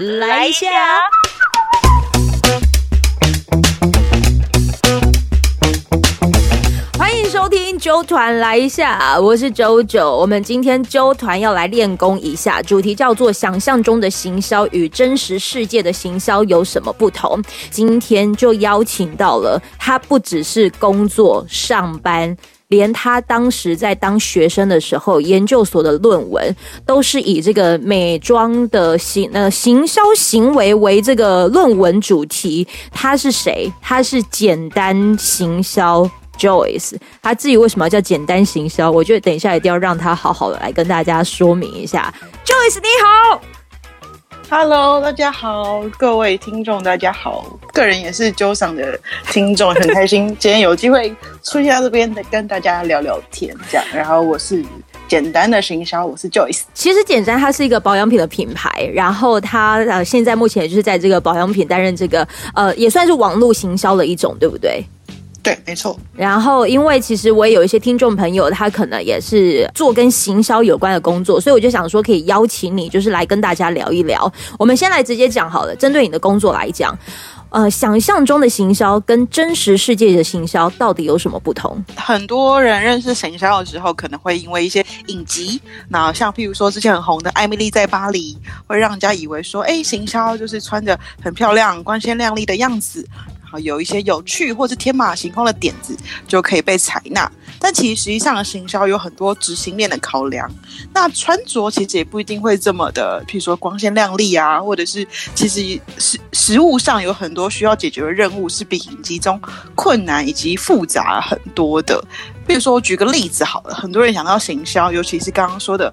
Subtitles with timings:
[0.00, 0.66] 来一下。
[6.98, 10.16] 欢迎收听周团来一下，我是周九。
[10.16, 17.38] 我们今天周团要来练功一下，主题叫做“想象中的行销与真实世界的行销有什么不同”。
[17.70, 22.34] 今天就邀请到了他，不只是工作上班。
[22.70, 32.66] 连他当时在当学生的时候，研究所的论文都是以这个美妆的行呃行销行为为这个论文主题。
[32.92, 33.70] 他是谁？
[33.82, 36.08] 他是简单行销
[36.38, 36.94] Joyce。
[37.20, 38.88] 他自己为什么要叫简单行销？
[38.88, 42.14] 我觉得等一下一定要让他好好的来跟大家说明一下。
[42.44, 43.59] Joyce 你好。
[44.52, 48.98] Hello，大家好，各位听众大家好，个人也是周赏的
[49.30, 51.08] 听众，很开心 今天有机会
[51.44, 53.86] 出现在这边，跟大家聊聊天，这样。
[53.94, 54.64] 然后我是
[55.06, 56.62] 简单的行销，我是 Joyce。
[56.74, 64.84] 其实简单它是一个保养品的品牌，然后它呃现在目前就是在这个保养品担任这个呃也算是网络行销的一种，对不对？
[65.42, 65.98] 对，没错。
[66.14, 74.30] 然后，因为其实我也有一些听众朋友，他可能也是做跟行销有关的工作，所以我就想说，可以邀请你，就是来跟大家聊一聊。
[74.58, 76.96] 我们先来直接讲好了，针对你的工作来讲，
[77.48, 81.82] 呃，想象中的行销跟真实世界的行销到底有什么不同？
[81.96, 88.34] 很多人认识行销的时候，可能会因为一些影集，那像譬如说之前很红的《艾米丽在巴黎》，
[88.66, 93.06] 会让人家以为说，哎，行销就是穿着很漂亮、光鲜亮丽的样子。
[93.50, 95.96] 好有一些有趣或是天马行空的点子
[96.28, 100.48] 就可以被采纳，但其实实际上的行销有很多执行面的考量。
[100.94, 109.40] 那穿着其实也不一定会这么的，譬如说光鲜亮丽啊，或者是其实实实物上有很多需要解决的任务是比影集中
[109.74, 112.02] 困难以及复杂很多的。
[112.46, 115.92] 比如说我举个例子好了，很多人想到行销，尤其是刚刚说的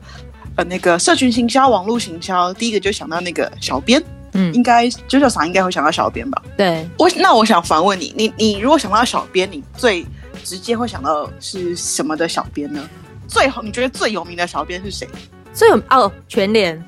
[0.55, 4.03] 呃那个社群行销、网络行销，第一个就想到那个小编。
[4.37, 6.39] 嗯，应该九九厂应该会想到小编吧？
[6.55, 10.05] 对，我那我想反问你，你你如果想到小编，你最
[10.43, 12.87] 直接会想到是什么的小编呢？
[13.27, 15.09] 最你觉得最有名的小编是谁？
[15.53, 16.81] 最有哦，全脸，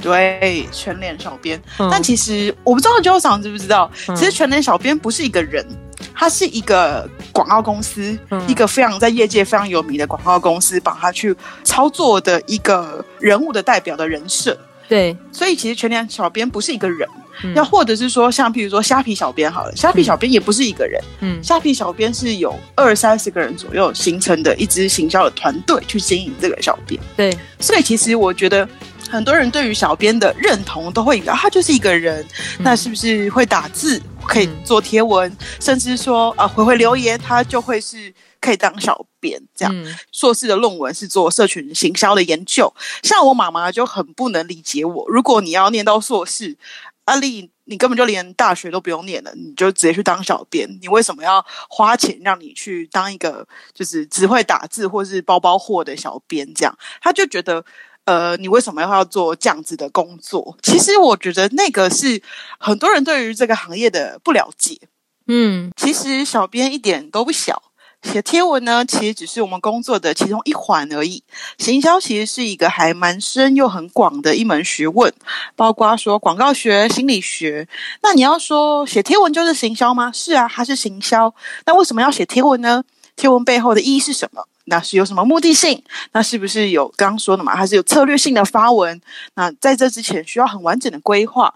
[0.00, 1.62] 对，全脸小编。
[1.78, 5.64] 但其实我不知道九九厂知不知道，其实全脸小编不是一个人，
[6.12, 14.58] 他是一个广告公司，一个非常在业界非常有名的广告公司，帮他去操作的一个人物的代表的人设。
[14.92, 17.08] 对，所以其实全联小编不是一个人，
[17.54, 27.00] 要或者是说像譬如说虾皮小编好了，虾皮小编也不是一个人，嗯，虾皮小编是有二三十个人左右形成的一支行销的团队去经营这个小编。
[27.16, 28.68] 对，所以其实我觉得
[29.08, 32.22] 很多人对于小编的认同都会以为他就是一个人，
[32.58, 38.12] 那是不是会打字，可以做贴文，甚至说啊回回留言，他就会是。
[38.42, 39.72] 可以当小编这样，
[40.10, 42.74] 硕士的论文是做社群行销的研究。
[43.04, 46.56] 像我妈妈就很不能理解我，如果你要念到硕士，
[47.04, 56.52] 阿丽，你根本就连大学都不用念了，你就直接去当小编，你为什么要花钱让你去当一个就是只会打字或是包包货的小编？
[56.52, 57.64] 这样，他就觉得，
[58.06, 60.58] 呃，你为什么要要做这样子的工作？
[60.62, 62.20] 其实我觉得那个是
[62.58, 64.76] 很多人对于这个行业的不了解。
[65.28, 67.62] 嗯，其实小编一点都不小。
[68.02, 71.22] 写贴文呢，其实只是我们工作的其中一环而已。
[71.58, 75.12] 行销其实是一个还蛮深又很广的一门学问，
[75.56, 77.66] 包括说广告学、心理学。
[78.02, 80.10] 那你要说写贴文就是行销吗？
[80.12, 81.32] 是啊，它是行销。
[81.64, 82.82] 那为什么要写贴文呢？
[83.14, 84.44] 贴文背后的意义是什么？
[84.64, 85.82] 那是有什么目的性？
[86.12, 87.54] 那是不是有刚刚说的嘛？
[87.56, 89.00] 它是有策略性的发文？
[89.34, 91.52] 那在这之前需要很完整的规划。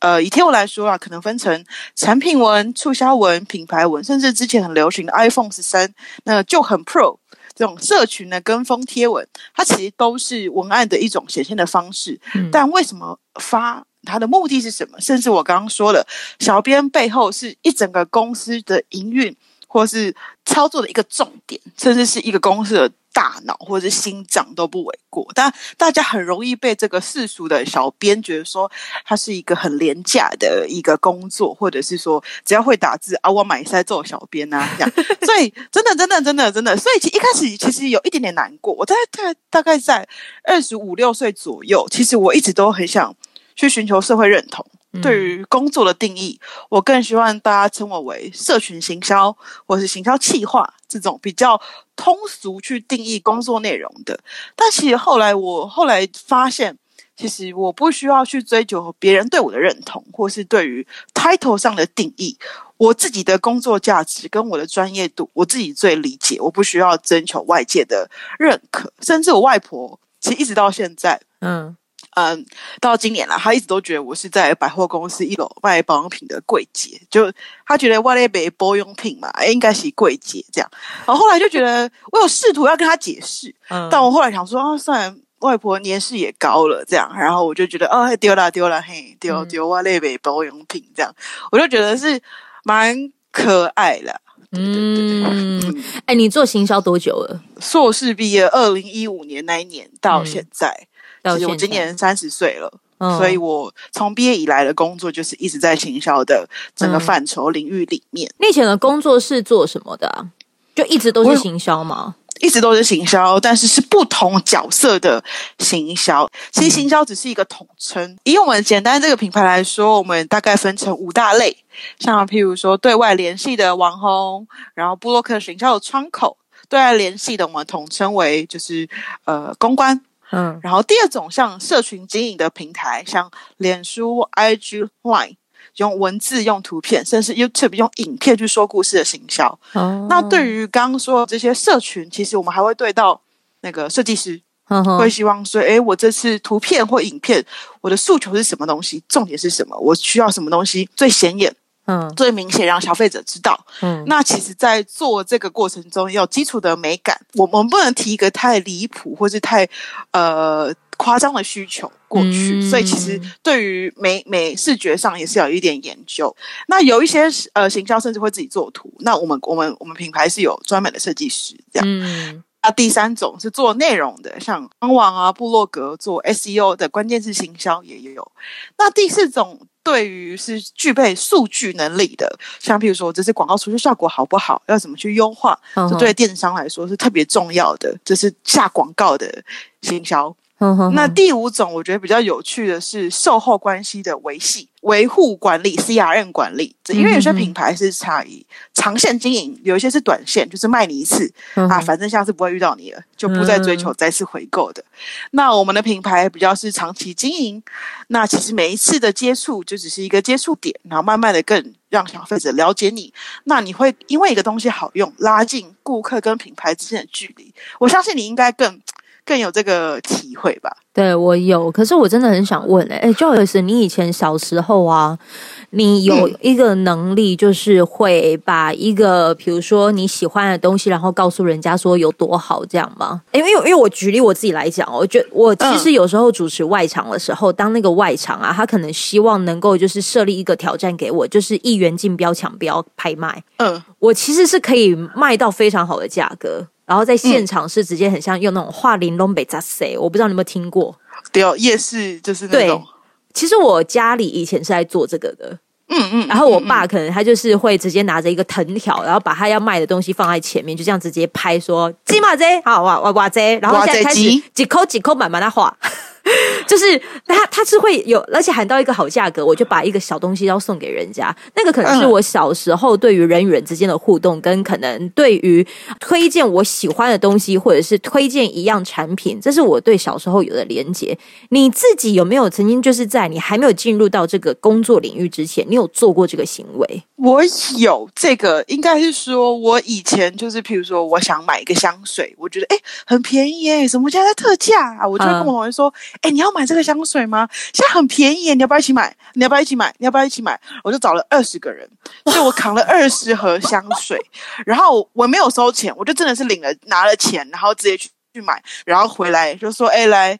[0.00, 1.64] 呃，以贴文来说啊，可能分成
[1.94, 5.92] 产品文、促销文、品牌文，甚至之前很流行的 iPhone 十三，
[6.24, 7.18] 那就很 Pro
[7.54, 12.20] 这种社群的跟风贴文，它其实都是文案的一种显现的方式。
[12.50, 15.00] 但为什么发它的目的是什么？
[15.00, 16.06] 甚至我刚刚说了，
[16.40, 19.34] 小编背后是一整个公司的营运，
[19.74, 20.14] 或是
[20.44, 22.90] 操作的一个重点，甚至是一个公司的。
[23.14, 28.68] 大脑或者是心脏都不为过，但大家很容易被这个世俗的小编觉得说，
[29.04, 34.92] 它是一个很廉价的一个工作，或者是说只要会打字啊，我买塞做小编啊这样。
[35.22, 38.74] 所以真的真的真的真的，所以其一开始其实有一点点难过。
[38.74, 40.04] 我在大大概在
[40.42, 43.14] 二十五六岁左右，其实我一直都很想
[43.54, 44.66] 去寻求社会认同。
[45.02, 46.38] 对于工作的定义，
[46.68, 49.36] 我更希望大家称我为社群行销，
[49.66, 51.60] 或是行销企划这种比较
[51.96, 54.18] 通俗去定义工作内容的。
[54.54, 56.78] 但其实后来我后来发现，
[57.16, 62.38] 其实我不需要去追求别人对我的认同，或是对于 title 上的定义。
[62.76, 68.92] 我自己的工作价值跟我的专业度，我自己最理解，我不需要征求外界的认可。
[69.00, 71.76] 甚至我外婆，其实一直到现在，嗯。
[72.14, 72.46] 嗯，
[72.80, 77.32] 到今年了，他一直都觉得我是在百货公司一楼卖保养品的柜姐，就
[77.66, 80.70] 他觉得我那杯保养品嘛，应该是柜姐这样。
[81.06, 83.54] 然后后来就觉得我有试图要跟他解释，
[83.90, 91.14] 但我后来想说啊，算了，外婆年事也高了，这样，然后我就觉得哦，丢了丢了，嘿，丢丢我那杯保养品这样，
[91.50, 92.20] 我就觉得是
[92.62, 94.20] 蛮可爱的。
[94.56, 95.60] 嗯，
[96.06, 97.42] 哎，你做行销多久了？
[97.58, 100.86] 硕士毕业，二零一五年那一年到现在，
[101.24, 102.70] 到我今年三十岁了，
[103.18, 108.30] 所以我从毕业以来的工作就是一直在行销的整个范畴领域里面。
[108.38, 110.28] 你以前的工作是做什么的啊？
[110.74, 112.14] 就一直都是行销吗？
[112.40, 115.22] 一直都是行销，但是是不同角色的
[115.60, 116.28] 行销。
[116.50, 118.18] 其实行销只是一个统称。
[118.24, 121.56] 以我们简单这个品牌来说，我们大概分成五大类，
[122.00, 126.36] 像譬如说对外联系的网红，然后布洛克行销的窗口，
[126.68, 128.86] 对外联系的我们统称为就是
[129.24, 130.02] 呃公关。
[130.30, 135.36] 嗯，然后第二种像社群经营的平台，像脸书、IG、Line。
[135.78, 139.58] 用文字、用图片，甚至 YouTube 用影片去说故事的行销。
[139.72, 143.20] 哦那对于刚刚说这些社群，其实我们还会对到
[143.62, 144.40] 那个设计师，
[144.98, 147.44] 会希望说：哎，我这次图片或影片，
[147.80, 149.02] 我的诉求是什么东西？
[149.08, 149.76] 重点是什么？
[149.78, 151.52] 我需要什么东西最显眼？
[151.86, 153.66] 嗯，最明显让消费者知道。
[153.82, 159.68] 嗯，那其实，在做这个过程中，有基础的美感，我们不能提一个太离谱或是太
[160.12, 162.62] 呃夸张的需求过去。
[162.68, 166.34] 所以，其实对于美美视觉上也是有一点研究。
[166.68, 168.92] 那有一些呃行销甚至会自己做图。
[169.00, 171.86] 那我们我们我们品牌是有专门的设计师这样。
[171.86, 172.42] 嗯。
[172.64, 178.32] 那第三种是做内容的，像官网啊、部落格做 SEO 的关键字行销也有。
[178.78, 179.60] 那第四种。
[179.84, 189.44] 对于是具备数据能力的，像譬如说这些广告出去效果好不好，要怎么去优化，这对电商来说是特别重要的，这是下广告的
[189.82, 190.34] 行销。
[190.94, 196.74] 那第五种我觉得比较有趣的是售后关系的维系、维护管理、CRM 管理。
[196.88, 204.84] 因为有些品牌是差异长线经营，有一些是短线，就是卖你一次啊，反正下次不会遇到你了，就不再追求再次回购的。
[205.32, 207.62] 那我们的品牌比较是长期经营，
[208.08, 213.12] 那其实每一次的接触就只是一个接触点，然后慢慢的更让消费者了解你。
[213.44, 217.52] 那你会因为一个东西好用，拉近顾客跟品牌之间的距离。
[217.78, 218.80] 我相信你应该更。
[219.26, 220.70] 更有这个体会吧？
[220.92, 225.18] 对我有，可是我真的很想问哎，哎，Joyce，你以前小时候啊，
[225.70, 233.22] 你有一个能力，就是会把一个比如说你喜欢的东西，然后告诉人家说有多好，这样吗？
[233.32, 246.68] 因为因为我举例我自己来讲，我觉得我其实有时候主持外场的时候，当那个外场啊，他可能希望能够就是设立一个挑战给我，就是一元竞标抢标拍卖，嗯，我其实是可以卖到非常好的价格。
[246.86, 250.94] 然后在现场是直接很像用那种画玲珑北扎塞，我不知道你有没有听过？
[251.32, 252.84] 对哦，夜市就是那种。
[253.32, 255.58] 其实我家里以前是在做这个的，
[255.88, 256.28] 嗯嗯。
[256.28, 264.20] 然后我爸可能他就是会直接拿着一个藤条，然后把他要卖的东西放在前面，就这样直接拍说“鸡马贼”，好哇哇哇贼，然后现在开始
[264.52, 265.76] 几口几口慢慢的画。
[266.66, 271.34] 就是他，他是会有，而且喊到一个好价格，我就把一个小东西要送给人家。
[271.54, 275.66] 那个可能是我小时候对于人与人之间的互动，跟可能对于
[276.00, 281.16] 推荐我喜欢的东西，或者是推荐一样产品，这是我对小时候有的连接。
[281.50, 287.02] 你自己有没有曾经就是在你还没有进入到这个工作领域之前，你有做过这个行为？
[287.16, 287.42] 我
[287.78, 295.92] 有这个，应该是说我以前就是，譬如说我想买一个香水，我觉得哎很便宜哎，什么家在特价啊，我就会跟我同学说。
[296.20, 297.48] 哎，你要买这个香水吗？
[297.72, 299.14] 现在很便宜，你要不要一起买？
[299.34, 299.92] 你要不要一起买？
[299.98, 300.58] 你要不要一起买？
[300.82, 301.88] 我就找了二十个人，
[302.26, 304.18] 所以我扛了二十盒香水，
[304.64, 310.38] 然后我没有收钱，我就真的是领了拿了钱，然后直接去去买，然后回来就说：“哎，来。”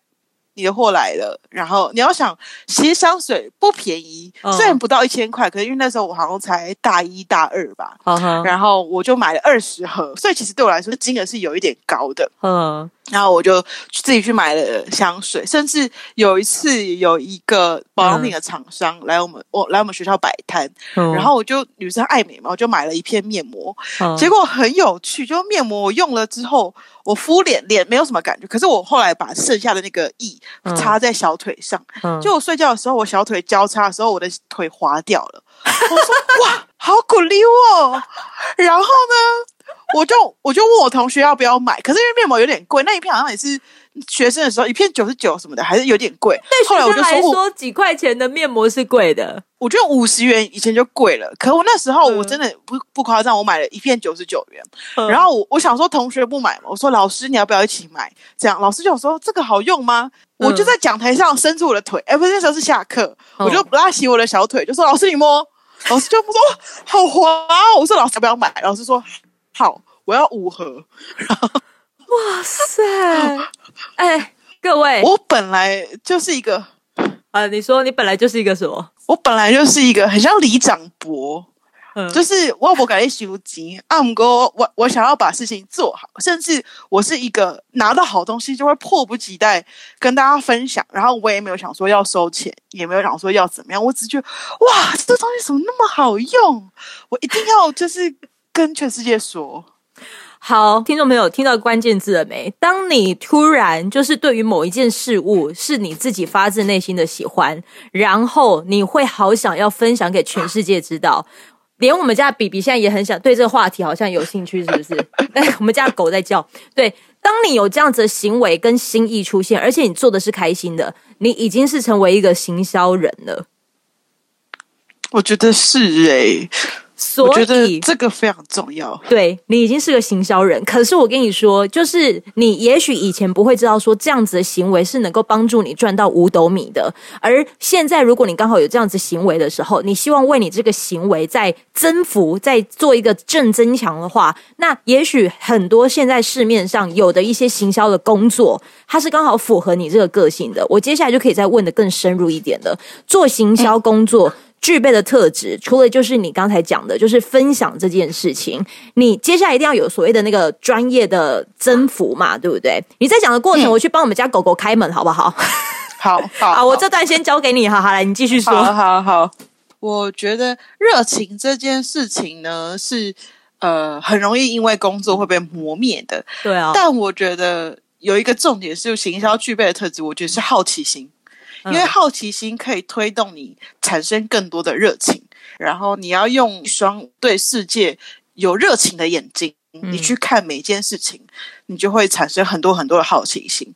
[0.57, 7.97] 你的货来了，然后你要想，其实香水不便宜，虽然不到一千块，可是因为那时候我好像才大一大二吧，
[8.45, 12.31] 然后我就买了二十盒，所以其实对我来说金额是有一点高的。
[12.41, 13.61] 嗯，然后我就
[13.93, 23.77] 自己去买了香水，甚至有一次有一个保养品的厂商来我们我来我们学校摆摊，然后我就女生爱美嘛，我就买了一片面膜，
[24.19, 26.75] 结果很有趣，就面膜我用了之后。
[27.05, 30.39] 我敷脸，脸没有什么感觉，可是我后来把剩下的那个液
[30.75, 31.79] 擦在小腿上，
[32.23, 35.45] 就我睡觉的时候，我小腿交叉的时候，我的腿滑掉了。
[35.67, 38.03] 我说哇，好鼓励哦！
[38.57, 39.54] 然后呢，
[39.95, 43.61] 我就我就问我同学要不要买，可是因为面膜有点贵，那一片好像也是
[44.09, 46.37] 学生的时候一片九十九什么的，还是有点贵。
[46.51, 49.43] 对后来我就说我说，几块钱的面膜是贵的。
[49.59, 54.63] 我觉得五十元以前就贵了，可我那时候嗯我真的不不夸张，我买了一片九十九元。
[54.97, 58.13] 嗯然后我我想说同学不买嘛，我说老师你要不要一起买？
[58.37, 60.11] 这样老师就说这个好用吗？
[60.39, 65.47] 我就在讲台上伸出我的腿，哎、不是那时候是下课，嗯我就拉起我的小腿，就说老师你摸，
[65.89, 66.33] 老师就说
[66.85, 68.53] 好滑哦，我说老师要不要买？
[68.63, 69.03] 老师说
[69.57, 70.85] 好，我要五盒。
[71.29, 72.83] 哇塞！
[73.97, 76.67] 哎，各位我本来就是一个，
[77.31, 78.91] 啊，你说你本来就是一个什么？
[79.07, 81.47] 我本来就是一个很像李长博，
[81.95, 89.65] 嗯，就是我不敢修急啊，姆哥我我想要把事情做好，甚至我是一个拿到好东西就会迫不及待
[89.99, 94.27] 跟大家分享，然后我也没有想说要收钱，也没有想说要怎么样，我只觉得
[94.61, 96.71] 哇，这东西怎么那么好用，
[97.11, 98.15] 我一定要就是
[98.55, 99.65] 跟全世界说。
[100.39, 102.53] 好，听众朋友听到关键字了没？
[102.61, 111.27] 当你突然就是对于某一件事物是你自己发自内心的喜欢，然后你会好想要分享给全世界知道。
[111.79, 114.95] 连我们家的比比现在也很想对这个话题好像有兴趣，是不是？
[115.35, 116.47] 哎，我们家狗在叫。
[116.75, 123.47] 对，当你有这样子的行为跟心意出现，而且你做的是开心的，你已经是成为一个行销人了。
[125.13, 126.49] 我觉得是诶、
[127.05, 128.99] 所我觉得以，这个非常重要。
[129.09, 150.65] 对你已经是个行销人，可是我跟你说，就是你也许以前不会知道说这样子的行为是能够帮助你赚到五斗米的，而现在如果你刚好有这样子行为的时候，你希望为你这个行为在增幅、在做一个正增强的话，那也许很多现在市面上有的一些行销的工作，它是刚好符合你这个个性的。
[150.71, 154.33] 我接下来就可以再问的更深入一点的，做行销工作。
[154.65, 162.83] 具备的特质，除了就是你刚才讲的，就是分享这件事情，你接下来一定要有所谓的那个专业的增幅嘛，对不对？
[162.97, 165.29] 你在讲的过程，嗯我去帮我们家狗狗开门，好不好？
[165.99, 168.65] 好好 好，我这段先交给你，好好来，你继续好说。
[168.73, 169.31] 好好，
[169.81, 173.15] 我觉得热情这件事情呢，是
[173.59, 176.25] 呃很容易因为工作会被磨灭的。
[176.43, 181.11] 对啊，但我觉得有一个重点是行销具备的特质，我觉得是好奇心，
[181.67, 185.23] 因为嗯好奇心可以推动你产生更多的热情，
[185.59, 187.99] 然后你要用一双对世界
[188.35, 191.21] 有热情的眼睛，你去看每一件事情，
[191.67, 193.75] 你就会产生很多很多的好奇心。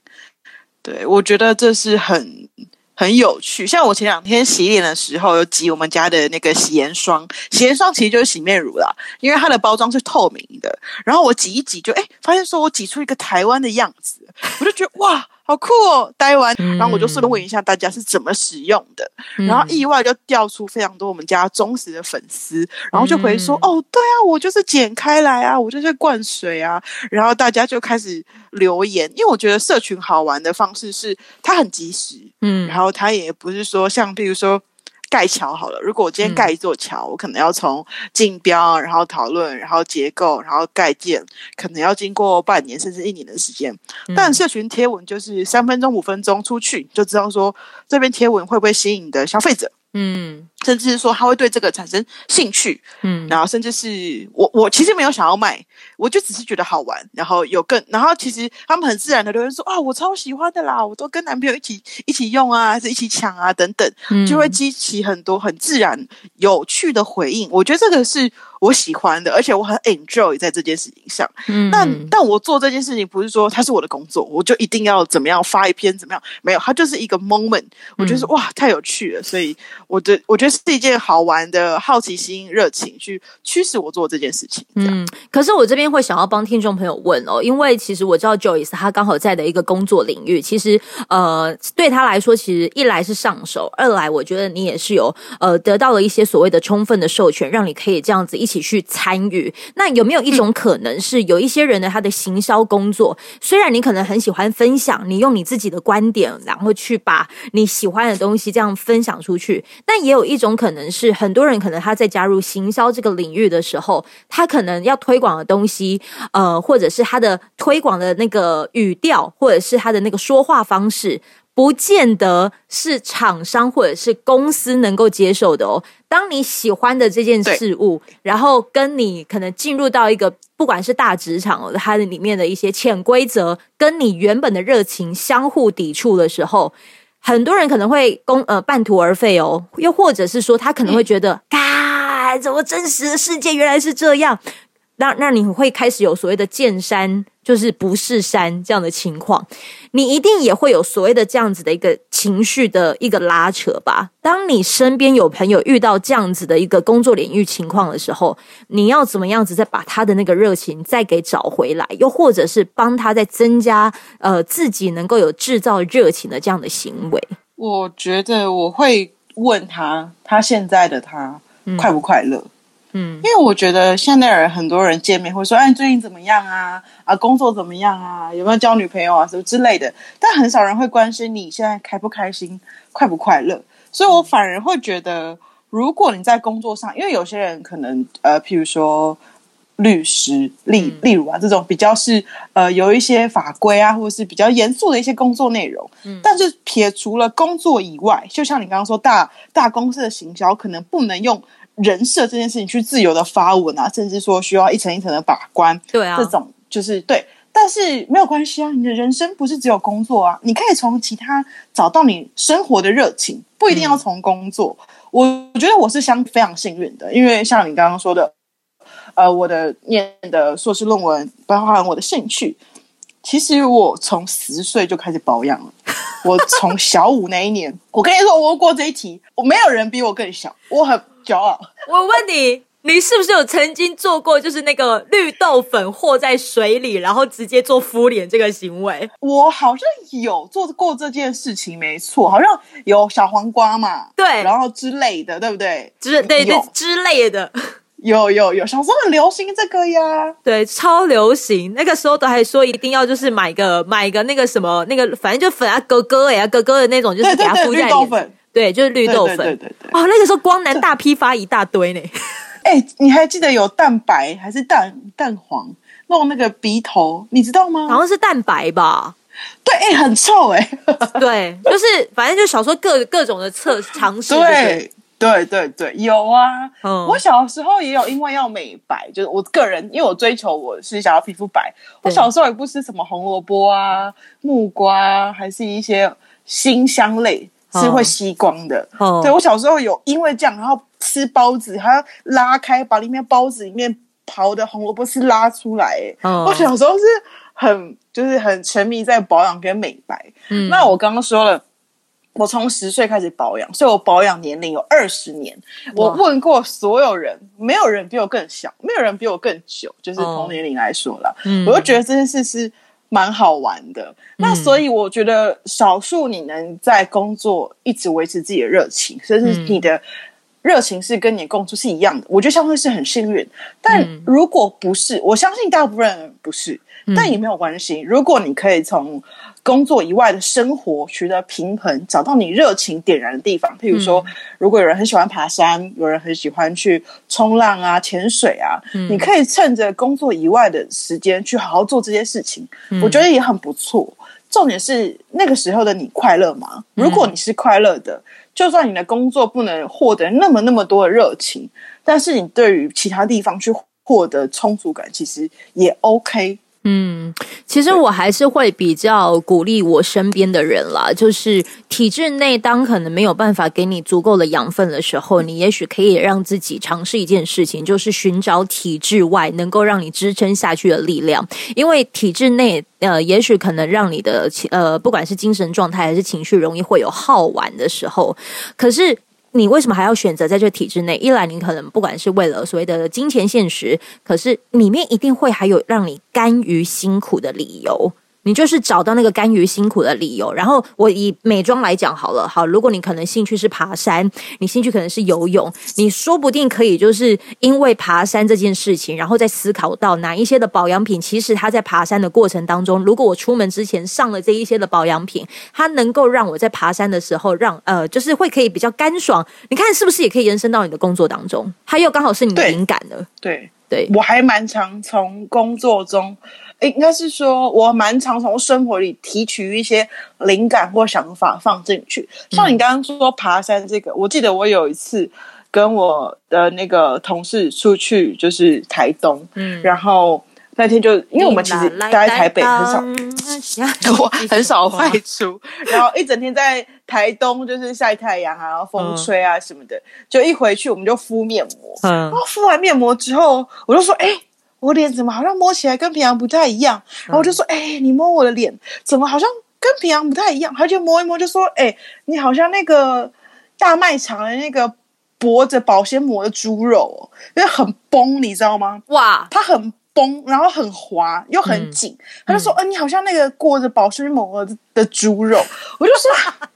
[0.82, 2.48] 对，我觉得这是很
[2.94, 3.66] 很有趣。
[3.66, 8.90] 像我前两天洗脸的时候，有挤我们家的那个洗颜霜，洗颜霜其实就是洗面乳啦，
[9.20, 10.78] 因为它的包装是透明的。
[11.04, 14.26] 然后我挤一挤就，哎，发现说我挤出一个台湾的样子，
[14.60, 16.54] 我就觉得哇，好酷哦，待完。
[16.78, 19.10] 然后我就顺便问一下大家是怎么使用的，
[19.46, 32.68] 然后意外就调出非常多我们家忠实的粉丝，然后就回说，嗯哦，对啊，我就是剪开来啊，我就是灌水啊，然后大家就开始留言，因为我觉得社群好玩的方式是它很及时，嗯。
[32.68, 34.62] 然后它也不是说像比如说
[35.10, 41.24] 盖桥好了，如果我今天盖一座桥，我可能要从竞标，然后讨论，然后结构，然后盖建，
[41.56, 43.76] 可能要经过半年甚至一年的时间。
[44.14, 47.54] 但社群贴文就是三分钟、五分钟出去，就知道说
[47.88, 49.70] 这边贴文会不会吸引你的消费者。
[49.94, 55.64] 嗯甚至是说他会对这个产生兴趣，嗯然后甚至是我我其实没有想要卖，
[55.96, 67.48] 我就只是觉得好玩，然后有更，然后其实他们很自然的留言说啊，我超喜欢的啦，我都跟男朋友一起一起用啊，还是一起抢啊等等，嗯就会激起很多很自然有趣的回应。
[67.50, 71.28] 我觉得这个是我喜欢的，而且我很 enjoy 在这件事情上。
[71.46, 77.64] 嗯但但我做这件事情不是说它是我的工作，我就一定要怎么样发一篇怎么样，没有，它就是一个 moment，
[77.96, 84.64] 我觉得是、哇太有趣了，所以我的我觉得是一件好玩的好奇心、热情去驱使我做这件事情。
[84.74, 99.52] 嗯，可是我这边会想要帮听众朋友问哦，因为其实我知道 Joyce 他刚好在的一个工作领域，其实呃对他来说，其实一来是上手，二来我觉得你也是有呃得到了一些所谓的充分的授权，让你可以这样子一起去参与。
[99.74, 116.00] 那有没有一种可能是有一些人呢，他的行销工作，虽然你可能很喜欢分享，你用你自己的观点，然后去把你喜欢的东西这样分享出去，但也有一种可能是很多人可能他在加入行销这个领域的时候，他可能要推广的东西，
[116.32, 121.20] 呃，或者是他的推广的那个语调，或者是他的那个说话方式。
[121.54, 125.82] 不见得是厂商或者是公司能够接受的哦。
[126.06, 136.72] 当你喜欢的这件事物，然后跟你可能进入到一个不管是大职场哦，它的里面的一些潜规则，跟你原本的热情相互抵触的时候，
[137.28, 144.38] 很多人可能会公呃半途而废哦，又或者是说他可能会觉得，啊，怎么真实的世界原来是这样？
[144.98, 149.46] 让让你会开始有所谓的见山就是不是山这样的情况，
[149.92, 154.10] 你一定也会有所谓的这样子的一个情绪的一个拉扯吧。
[154.20, 158.36] 当你身边有朋友遇到这样子的一个工作领域情况的时候，
[158.66, 167.22] 你要怎么样子再把他的那个热情再给找回来，又或者是帮他再增加呃自己能够有制造热情的这样的行为？
[167.56, 171.40] 我觉得我会问他，他现在的他
[171.78, 172.44] 快不快乐？
[172.92, 176.82] 嗯，因为我觉得现在人很多人见面会说：“哎，最近怎么样啊？
[177.04, 178.32] 啊，工作怎么样啊？
[178.32, 179.26] 有没有交女朋友啊？
[179.26, 182.58] 什么之类的。”但很少人会关心你现在开不开心、
[182.92, 183.62] 快不快乐。
[183.92, 189.16] 所以我反而会觉得，如果你在工作上，因为有些人可能呃，譬如说
[189.76, 195.88] 律师、例例如啊，这种比较是呃有一些法规啊，或者是比较严肃的一些工作内容。
[196.04, 201.42] 嗯，但是撇除了工作以外，就像你刚刚说，大大公司的行销可能不能用。
[201.82, 214.76] 人设这件事情去自由的发文啊，甚至说需要一层一层的把关，对啊，这种就是对，但是没有关系啊，你的人生不是只有工作啊，你可以从其他找到你生活的热情，不一定要从工作。
[215.10, 218.32] 我我觉得我是相非常幸运的，因为像你刚刚说的，
[219.14, 222.56] 呃，我的念的硕士论文，包含我的兴趣，
[223.22, 225.72] 其实我从十岁就开始保养了。
[226.24, 231.00] 我从小五那一年，我跟你说，我过这一题，我没有人比我更小，我很。
[231.28, 231.60] 骄傲。
[231.88, 239.10] 我问你，你是不是有曾经做过，就是那个绿豆粉和在水里，然后直接做敷脸这个行为？
[239.20, 239.86] 我好像
[240.22, 245.92] 有做过这件事情，没错，好像有小黄瓜嘛，对，然后之类的，对不对？
[246.00, 247.52] 之对对之类的，
[247.96, 250.00] 有有有，小时候很流行这个呀，
[250.42, 251.74] 对，超流行。
[251.74, 258.08] 那个时候都还说一定要就是买个买个那个什么那个，反正就粉啊，哥哥呀，哥哥的那种，就是给他敷在脸。
[258.08, 258.30] 对，
[258.72, 259.36] 就是绿豆粉。
[259.36, 259.90] 对对对。
[259.92, 262.00] 哦，那个时候光南大批发一大堆呢。
[262.64, 265.70] 哎，你还记得有蛋白还是蛋蛋黄
[266.08, 267.88] 弄那个鼻头，你知道吗？
[267.88, 269.14] 好像是蛋白吧。
[269.64, 270.70] 对，哎，很臭哎。
[271.18, 274.34] 对，就是反正就小时候各各种的测尝试。
[274.34, 276.68] 对对对对，有啊。
[276.82, 277.06] 嗯。
[277.06, 281.72] 我小时候也有，因为要美白，就是我个人，因为我追求我是想要皮肤白。
[282.02, 284.12] 我小时候也不吃什么红萝卜啊、
[284.42, 286.12] 木瓜，还是一些
[286.44, 287.48] 辛香类。
[287.72, 288.88] 是会吸光的，
[289.22, 293.94] 对我小时候有因为这样，然后吃包子还要拉开，把里面包子里面
[294.26, 296.00] 刨的红萝卜丝拉出来。
[296.22, 297.04] 我小时候是
[297.52, 300.32] 很就是很沉迷在保养跟美白。
[300.70, 301.62] 那我刚刚说了，
[302.32, 305.54] 我从十岁开始保养，所以我保养年龄有二十年。
[305.94, 311.36] 我问过所有人，没有人比我更小，没有人比我更久，就是同年龄来说了。
[311.66, 312.72] 我就觉得这件事是。
[313.08, 320.00] 蛮好玩的，那所以我觉得少数你能在工作一直维持自己的热情，甚至你的
[320.62, 323.46] 热情是跟你工作是一样的，我觉得相对是很幸运。
[323.80, 326.78] 但如果不是，我相信大部分人不是。
[327.16, 328.00] 但也没有关系。
[328.00, 329.22] 如果你可以从
[329.62, 334.24] 工作以外的生活取得平衡，找到你热情点燃的地方，譬如说，
[334.56, 342.66] 如果有人很喜欢爬山，有人很喜欢去冲浪啊、潜水啊，你可以趁着工作以外的时间去好好做这些事情。
[343.02, 344.10] 我觉得也很不错。
[344.50, 346.82] 重点是那个时候的你快乐吗？
[346.94, 348.22] 如果你是快乐的，
[348.54, 351.68] 就算你的工作不能获得那么那么多的热情，
[352.02, 353.70] 但是你对于其他地方去
[354.04, 356.58] 获得充足感，其实也 OK。
[356.84, 357.34] 嗯，
[357.66, 378.36] 其实我还是会比较鼓励我身边的人啦，就是体制内当可能没有办法给你足够的养分的时候，你也许可以让自己尝试一件事情，就是寻找体制外能够让你支撑下去的力量，因为体制内呃，也许可能让你的呃，不管是精神状态还是情绪，容易会有耗完的时候，
[378.76, 379.18] 可是。
[379.58, 381.16] 你为什么还要选择在这体制内？
[381.16, 388.12] 一来你可能不管是为了所谓的金钱现实，可是里面一定会还有让你甘于辛苦的理由。
[388.48, 394.28] 你就是找到那个甘于辛苦的理由，然后我以美妆来讲好了，好，如果你可能兴趣是爬山，
[394.60, 409.46] 你兴趣可能是游泳，你说不定可以就是因为爬山这件事情，然后再思考到哪一些的保养品，其实它在爬山的过程当中，如果我出门之前上了这一些的保养品，它能够让我在爬山的时候，让呃，就是会可以比较干爽。
[409.68, 411.70] 你看是不是也可以延伸到你的工作当中？
[411.84, 413.26] 它又刚好是你的灵感的。
[413.42, 416.34] 对对，我还蛮常从工作中。
[416.80, 422.28] 应该是说，我蛮常从生活里提取一些灵感或想法放进去。
[422.50, 425.28] 像你刚刚说爬山这个，我记得我有一次
[425.72, 430.40] 跟我的那个同事出去，就是台东，嗯，然后
[430.76, 433.02] 那天就因为我们其实待在台北很少，
[434.22, 444.28] 我很少外出，然后一整天在台东就是晒太阳啊，然后风吹啊什么的，就一回去我们就敷面膜，嗯，然后敷完面膜之后，我就说，哎。
[444.80, 447.02] 我脸怎么好像摸起来跟平常不太一样？
[447.26, 450.74] 然后我就说，哎，你摸我的脸，怎么好像跟平常不太一样？
[450.76, 453.30] 他就摸一摸，就说，哎，你好像那个
[453.78, 454.92] 大卖场的那个
[455.40, 459.02] 裹着保鲜膜的猪肉，因为很崩，你知道吗？
[459.06, 459.92] 哇，它很。
[460.14, 465.64] 崩，然后很滑又很紧，他就说：“呃，你好像那个裹着保鲜膜的猪肉。”
[466.00, 466.68] 我就说：“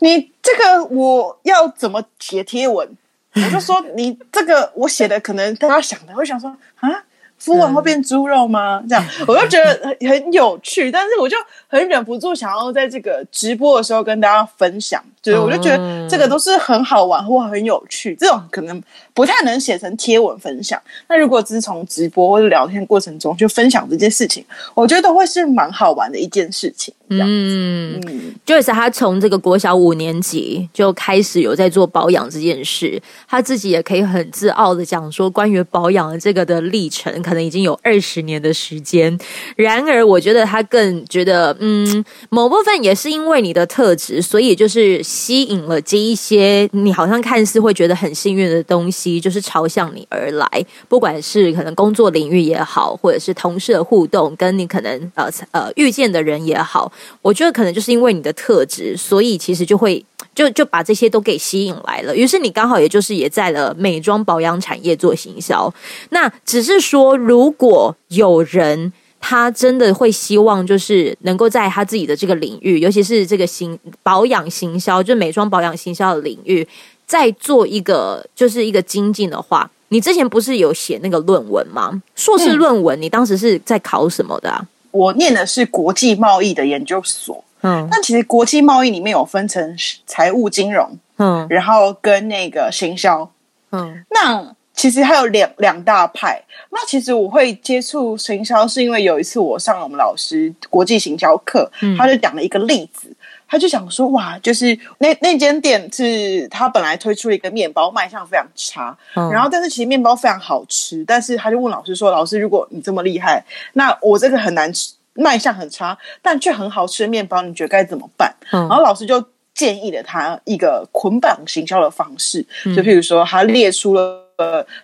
[0.00, 2.86] 你这个我要怎么写贴文？”
[3.32, 7.04] 我就说：“你这个我写的可能大家想的会想说啊。”
[7.38, 8.82] 敷完会变猪肉吗？
[8.88, 11.36] 这样我就觉得很很有趣，但是我就
[11.68, 20.80] 很忍不住想要在这个直播的时候跟大家分享，就是我就觉得这个都是很好玩或很有趣，这种可能不太能写成贴文分享。
[21.08, 26.94] 那如果只是从直播或者聊天过程中就分享这件事情，我觉得会是蛮好玩的一件事情。
[27.08, 37.16] 嗯嗯，就是他从这个国小五年级就开始有在做保养这件事，他自己也可以很自傲的讲说，关于保养的这个的历程。
[37.22, 39.18] 可能已经有二十年的时间，
[39.56, 50.46] 然而我觉得他更觉得，嗯，某部分也是因为你的特质，所以就是吸引了这一些你好像看似会觉得很幸运的东西，就是朝向你而来。
[50.88, 60.04] 不管是可能工作领域也好，或者是同事的互动，跟你可能呃呃遇见的人也好，我觉得可能就是因为你的特质，所以其实就会。
[60.34, 65.72] 就就把这些都给吸引来了，于是你刚好也就是也在了美妆保养产业做行销。
[66.10, 68.92] 那只是说，如果有人
[69.28, 76.64] 他真的会希望，就是能够在他自己的这个领域，尤其是这个行保养行销，就美妆保养行销的领域，
[77.08, 82.00] 再做一个就是一个精进的话，你之前不是有写那个论文吗？
[82.14, 84.64] 硕士论文，你当时是在考什么的？
[84.92, 87.42] 我念的是国际贸易的研究所。
[87.62, 93.28] 嗯，那其实国际贸易里面有分成财务金融，嗯，然后跟那个行销，
[93.72, 96.40] 嗯，那其实还有两两大派。
[96.70, 103.10] 那其实我会接触行销，是因为有一次我上了我们老师国际行销课，他就讲了一个例子，
[103.48, 114.92] 他就想说，哇，就是那那间店是他本来推出了一个面包，卖相非常差，然后但是其实面包非常好吃，但是他就问老师说，老师，如果你这么厉害，那我这个很难吃。
[115.18, 118.30] 卖相很差，但却很好吃的面包，你觉得该怎么办？
[118.50, 124.25] 然后老师就建议了他一个捆绑行销的方式，就譬如说，他列出了呃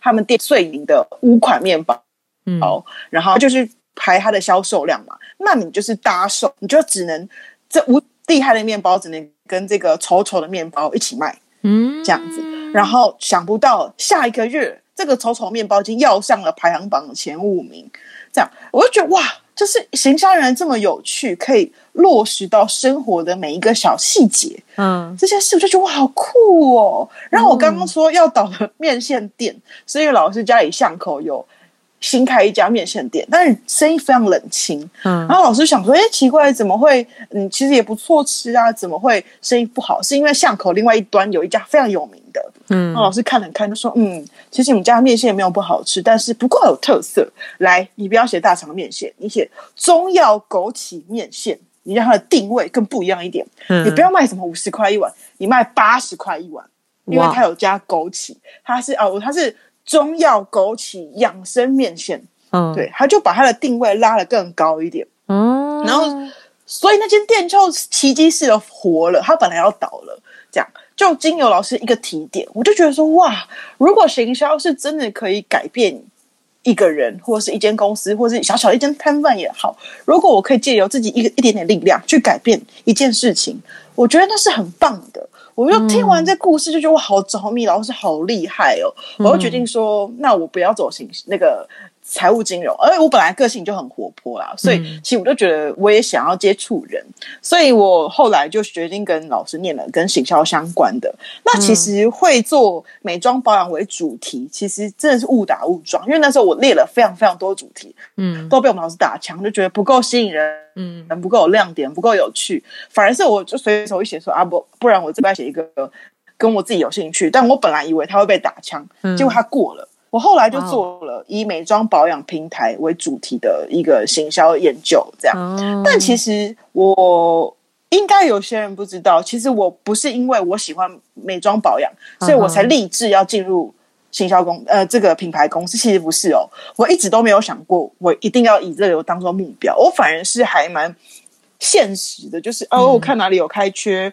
[0.01, 2.03] 他们店最名的五款面包，
[2.47, 5.17] 嗯好，然后就是排它的销售量嘛。
[5.39, 7.29] 那你就是搭售，你就只能
[7.69, 12.43] 这五厉害的面包只能跟这个丑丑的面包一起卖，嗯，这样子。
[12.73, 17.91] 然后想不到下一个月，这个丑丑面包已经要上了排行榜的前五名，
[18.33, 19.23] 这样我就觉得哇。
[19.55, 24.59] 就是行销人这么有趣，可以落实到生活的每一个小细节。
[24.77, 27.09] 嗯，这件事我就觉得哇，好酷哦。
[27.31, 29.55] 然后我刚刚说要导的面线店，
[29.87, 31.45] 是因为老师家里巷口有
[32.03, 34.79] 新开一家面线店，但是生意非常冷清。
[35.05, 37.07] 嗯，然后老师想说，哎，奇怪，怎么会？
[37.31, 40.03] 嗯，其实也不错吃啊，怎么会生意不好？
[40.03, 42.53] 是因为巷口另外一端有一家非常有名的。
[42.69, 47.27] 嗯，老师看了看，就说：“嗯，其实你们家的面线没有不好吃，但是不够有特色。
[47.59, 53.47] 来，你不要写大肠面线，你写中药枸杞面线，你让它的定位更不一样一点。
[53.69, 56.65] 嗯你不要卖什么五十块一碗，你卖八十块一碗，
[57.05, 58.35] 因为它有加枸杞，
[58.65, 59.55] 它是哦，它是
[59.85, 62.23] 中药枸杞养生面线。
[62.51, 65.07] 嗯，对，他就把它的定位拉得更高一点。
[65.29, 66.05] 嗯，然后
[66.67, 76.01] 所以那间店就奇迹式的活了，它本来要倒了，这样。”就经由老师一个提点，我就觉得说哇，如果行销是真的可以改变
[76.63, 83.61] 一个人，或者是一间公司，或者是小小一间摊贩也好，如果我可以借由自己一个一点点力量去改变一件事情，
[83.95, 85.27] 我觉得那是很棒的。
[85.55, 88.93] 我就听完这故事，就觉得我好着迷，老师好厉害哦！
[89.19, 91.69] 我就决定说，那我不要走行那个。
[92.13, 97.03] 财务金融，而我本来个性就很活泼啦，所以其实我就觉得我也想要接触人，
[97.41, 101.13] 所以我后来就决定跟老师念了跟行销相关的。
[101.43, 115.67] 那其实会做美妆保养为主题，其实真的是误打误撞，因为那时候我列了非常非常多主题，嗯，都被我们老师打枪，就觉得不够吸引人，嗯，不够有亮点，不够有趣，反而是我就随手一写说啊不，不然我这边写一个
[116.37, 119.89] 跟我自己有兴趣，但我本来以为他会被打枪，结果他过了。
[120.13, 125.83] 我后来就做了以美妆保养平台为主题的一个行销研究，这样。
[125.83, 127.57] 但其实我
[127.89, 133.75] 应该有些人不知道，其实我不是因为我喜欢美妆保养，所以我才立志要进入
[134.11, 135.79] 行销公呃这个品牌公司。
[135.79, 136.45] 其实不是哦，
[136.77, 139.75] 我一直都没有想过我一定要以这个当做目标。
[139.79, 140.95] 我反而是还蛮
[141.59, 144.13] 现实的，就是哦，我看哪里有开缺。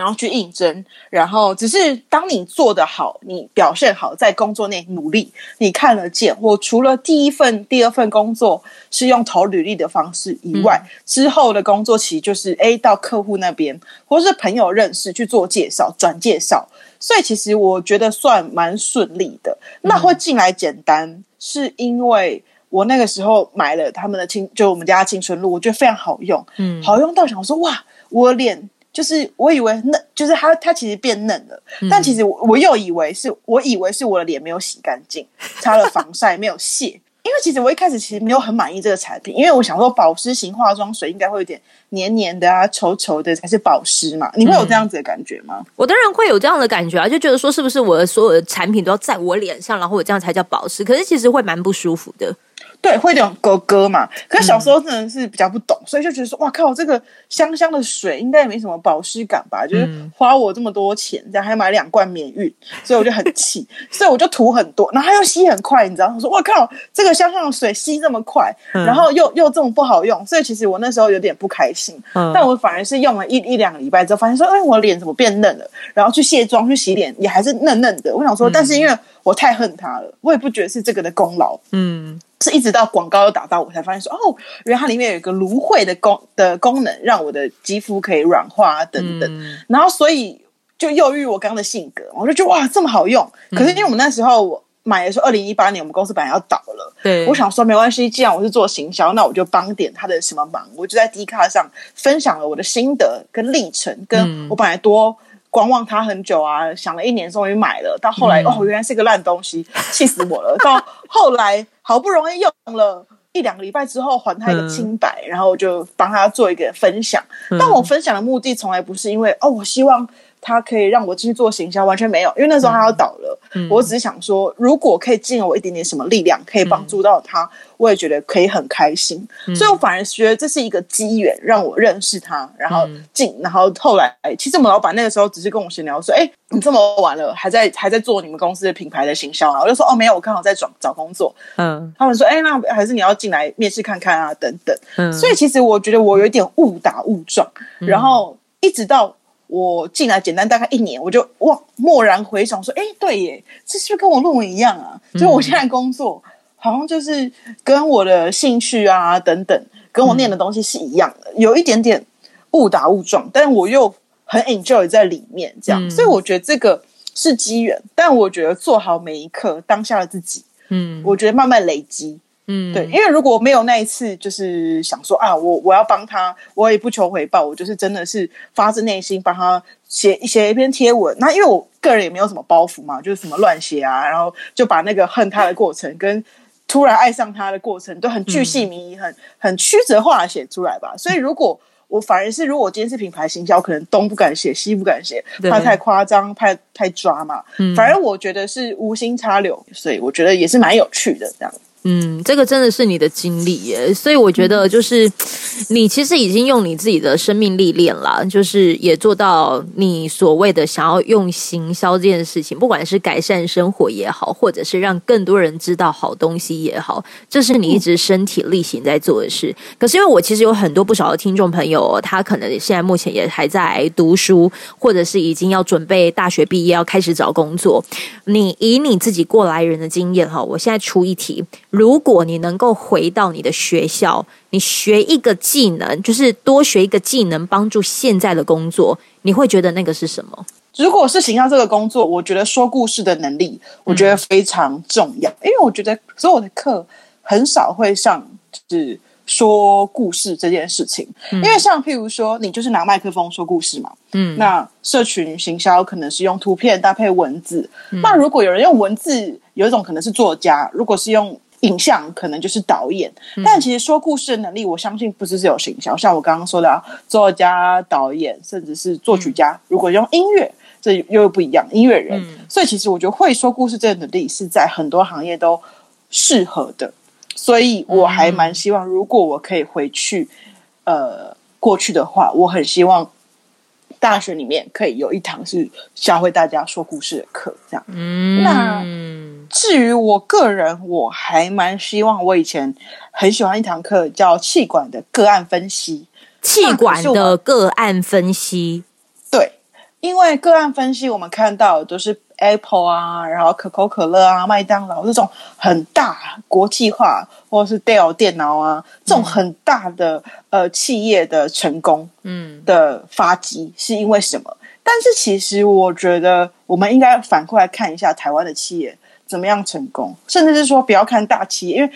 [0.00, 6.34] 然后去应征，然后只是当你做得好，你表现好，在工作内努力，你看得见。
[6.40, 16.66] 我除了第一份、第二份工作是用投履历的方式以外，之后的工作其实就是 A 到客户那边，或是朋友认识去做介绍、转介绍。
[16.98, 19.58] 所以其实我觉得算蛮顺利的。
[19.82, 28.70] 那会进来简单，是因为我那个时候买了他们的青，就我们家青春露，我觉得非常好用，嗯，好用到想说哇，我脸。
[28.92, 35.26] 就是我以为嫩，就是它它其实变嫩了，但其实我我又以为是我以为是我的脸没有洗干净，
[35.60, 37.00] 擦了防晒没有卸。
[37.22, 44.32] 因为其实我一开始其实没有很满意这个产品，因为我想说保湿型化妆水应该会有点黏黏的啊、稠稠的才是保湿嘛。
[44.36, 45.62] 你会有这样子的感觉吗？
[45.76, 50.82] 我当然会有这样的感觉啊，就觉得说是不是我的所有的产品都要在我脸上，然后我这样才叫保湿？
[50.82, 52.34] 可是其实会蛮不舒服的。
[52.80, 54.08] 对，会有点咯咯嘛。
[54.28, 59.66] 可是小时候真的是比较不懂，所以就觉得说，哇靠，这个香香的水应该也没什么保湿感吧？
[59.66, 66.12] 就是花我这么多钱，这样还买两罐免运，所以我就很气，所以我就涂很多，然后它又吸很快，你知道？
[66.14, 72.02] 我说，哇靠，这个香香的水吸这么快，然后又又这么不好用，所以其实我那时候有点不开心。
[72.34, 75.70] 但我反而是用了一一两个礼拜之后，发现说，哎，我脸怎么变嫩了？
[75.92, 78.16] 然后去卸妆、去洗脸，也还是嫩嫩的。
[78.16, 81.58] 我想说，但是因为我太恨它了，我也不觉得是这个的功劳。
[81.72, 82.20] 嗯。
[82.42, 89.58] 是一直到广告打到我才发现说哦，原来它里面有一个芦荟的功的功能，让我的肌肤可以软化等等。
[89.68, 90.40] 然后所以
[90.78, 93.30] 就又遇我刚刚的性格，我就觉得哇这么好用。
[93.50, 100.66] 可是因为我们那时候我买的时候，二零一八年我们公司本来要倒了，对，我想说没关系，既然我是做行销，那我就帮点他的什么忙。
[100.74, 105.14] 我就在 D 卡上分享了我的心得跟历程，跟我本来多。
[105.50, 107.98] 观望它很久啊，想了一年，终于买了。
[108.00, 110.56] 到后来，哦，原来是个烂东西， 气死我了。
[110.64, 117.22] 到后来，好不容易用了一两个礼拜之后，还他一个清白，然后就帮他做一个分享。
[117.58, 120.08] 但我分享的目的从来不是因为哦，我希望。
[120.40, 123.38] 他可以让我继续做行销，完全没有，因为那时候他要倒了。
[123.68, 129.26] 我只是想说，如果可以尽我一点点什么力量，可以帮助到他，我也觉得可以很开心。
[129.56, 147.44] 所以我反而觉得这是一个机缘，让我认识他，然后进，然后后来，其实我们老板那个时候只是跟我闲聊说：“哎，你这么晚了，还在还在做你们公司的品牌的行销啊？”我就说：“哦，没有，我刚好在找找工作。”嗯，他们说：“哎，那还是你要进来面试看看啊，等等。”嗯，所以其实我觉得我有点误打误撞，
[147.80, 149.16] 然后一直到。
[149.50, 155.00] 我进来简单大概一年，我就哇蓦然回想说：“哎，对耶，这是不是跟我论文一样啊？
[155.18, 156.22] 就我现在工作
[156.54, 157.30] 好像就是
[157.64, 162.06] 跟我的兴趣啊等等，跟我念的东西是一样的，有一点点
[162.52, 163.92] 误打误撞，但我又
[164.24, 166.84] 很 enjoy 在里面，这样，所以我觉得这个
[167.14, 167.82] 是机缘。
[167.94, 172.20] 但我觉得做好每一刻当下的自己，嗯，我觉得慢慢累积。”
[172.52, 181.16] 嗯，对，因为如果没有那一次，就是想说啊，我我要帮他，我也不求回报，我就是真的是发自内心帮他写写一篇贴文。
[181.20, 186.24] 那因为我个人也没有什么包袱嘛，就是什么乱写啊，然后就把那个恨他的过程跟
[186.66, 190.94] 突然爱上他的过程都很巨细靡遗、很很曲折化的写出来吧。
[190.96, 197.42] 所以如果我反而是如果今天是品牌行销，可能东不敢写，西不敢写，怕太夸张，怕太抓嘛。
[197.76, 201.52] 反而我觉得是无心插柳，所以我觉得也是蛮有趣的这样。
[201.82, 205.10] 嗯，这个真的是你的经历耶，所以我觉得就是
[205.70, 219.56] 你其实已经用你自己的生命历练了，就是也做到你所谓的想要用行销这件事情，不管是改善生活也好，或者是让更多人知道好东西也好，这是你一直身体力行在做的事。
[219.78, 227.82] 可是因为我其实有很多不少的听众朋友，他可能现在目前也还在读书，或者是已经要准备大学毕业要开始找工作。
[228.26, 231.42] 你以你自己过来人的经验哈，我现在出一题。
[231.70, 240.44] 如果你能够回到你的学校，你学一个技能，就是多学一个技能，帮助现在的工作，你会觉得那个是什么？
[240.76, 246.84] 如果是形象这个工作，我觉得说故事的能力，我觉得非常重要，因为我觉得所有的课
[247.22, 248.28] 很少会上
[248.68, 257.70] 是说故事这件事情，因为像譬如说，你就是拿麦克风说故事嘛，嗯，那社群行销可能是用图片搭配文字，
[258.02, 261.38] 那如果有人用文字，有一种可能是作家，如果是用。
[261.60, 263.12] 影像可能就是导演，
[263.44, 265.96] 但其实说故事的能力，我相信不是只有形象。
[265.98, 271.66] 像我刚刚说的，啊作家、导演，甚至是作曲家，如果用音乐，这又不一样。
[271.70, 275.60] 音乐人，所以其实我觉得会说故事这个能力是在很多行业都
[276.08, 276.92] 适合的。
[277.36, 280.28] 所以我还蛮希望，如果我可以回去，
[280.84, 283.10] 呃，过去的话，我很希望
[283.98, 287.84] 大学里面可以有一堂是教会大家说故事的课，这样。
[287.88, 289.39] 嗯，那。
[289.50, 292.24] 至于我个人，我还蛮希望。
[292.24, 292.74] 我以前
[293.10, 296.06] 很喜欢一堂课，叫气管的个案分析。
[296.40, 298.84] 气管的个案分析，
[299.30, 299.52] 对。
[300.00, 306.16] 因为个案分析，我们看到都是 Apple 啊，然后可口可乐啊、麦当劳这种很大
[306.48, 314.56] 国际化，或者是 Dell 电脑啊这种很大的呃企业的成功，嗯的发迹是因为什么？
[314.82, 318.96] 但是其实我觉得我们应该反过来看一下台湾的企业
[319.30, 321.90] 怎么样成功，甚至是说不要看大企业，因为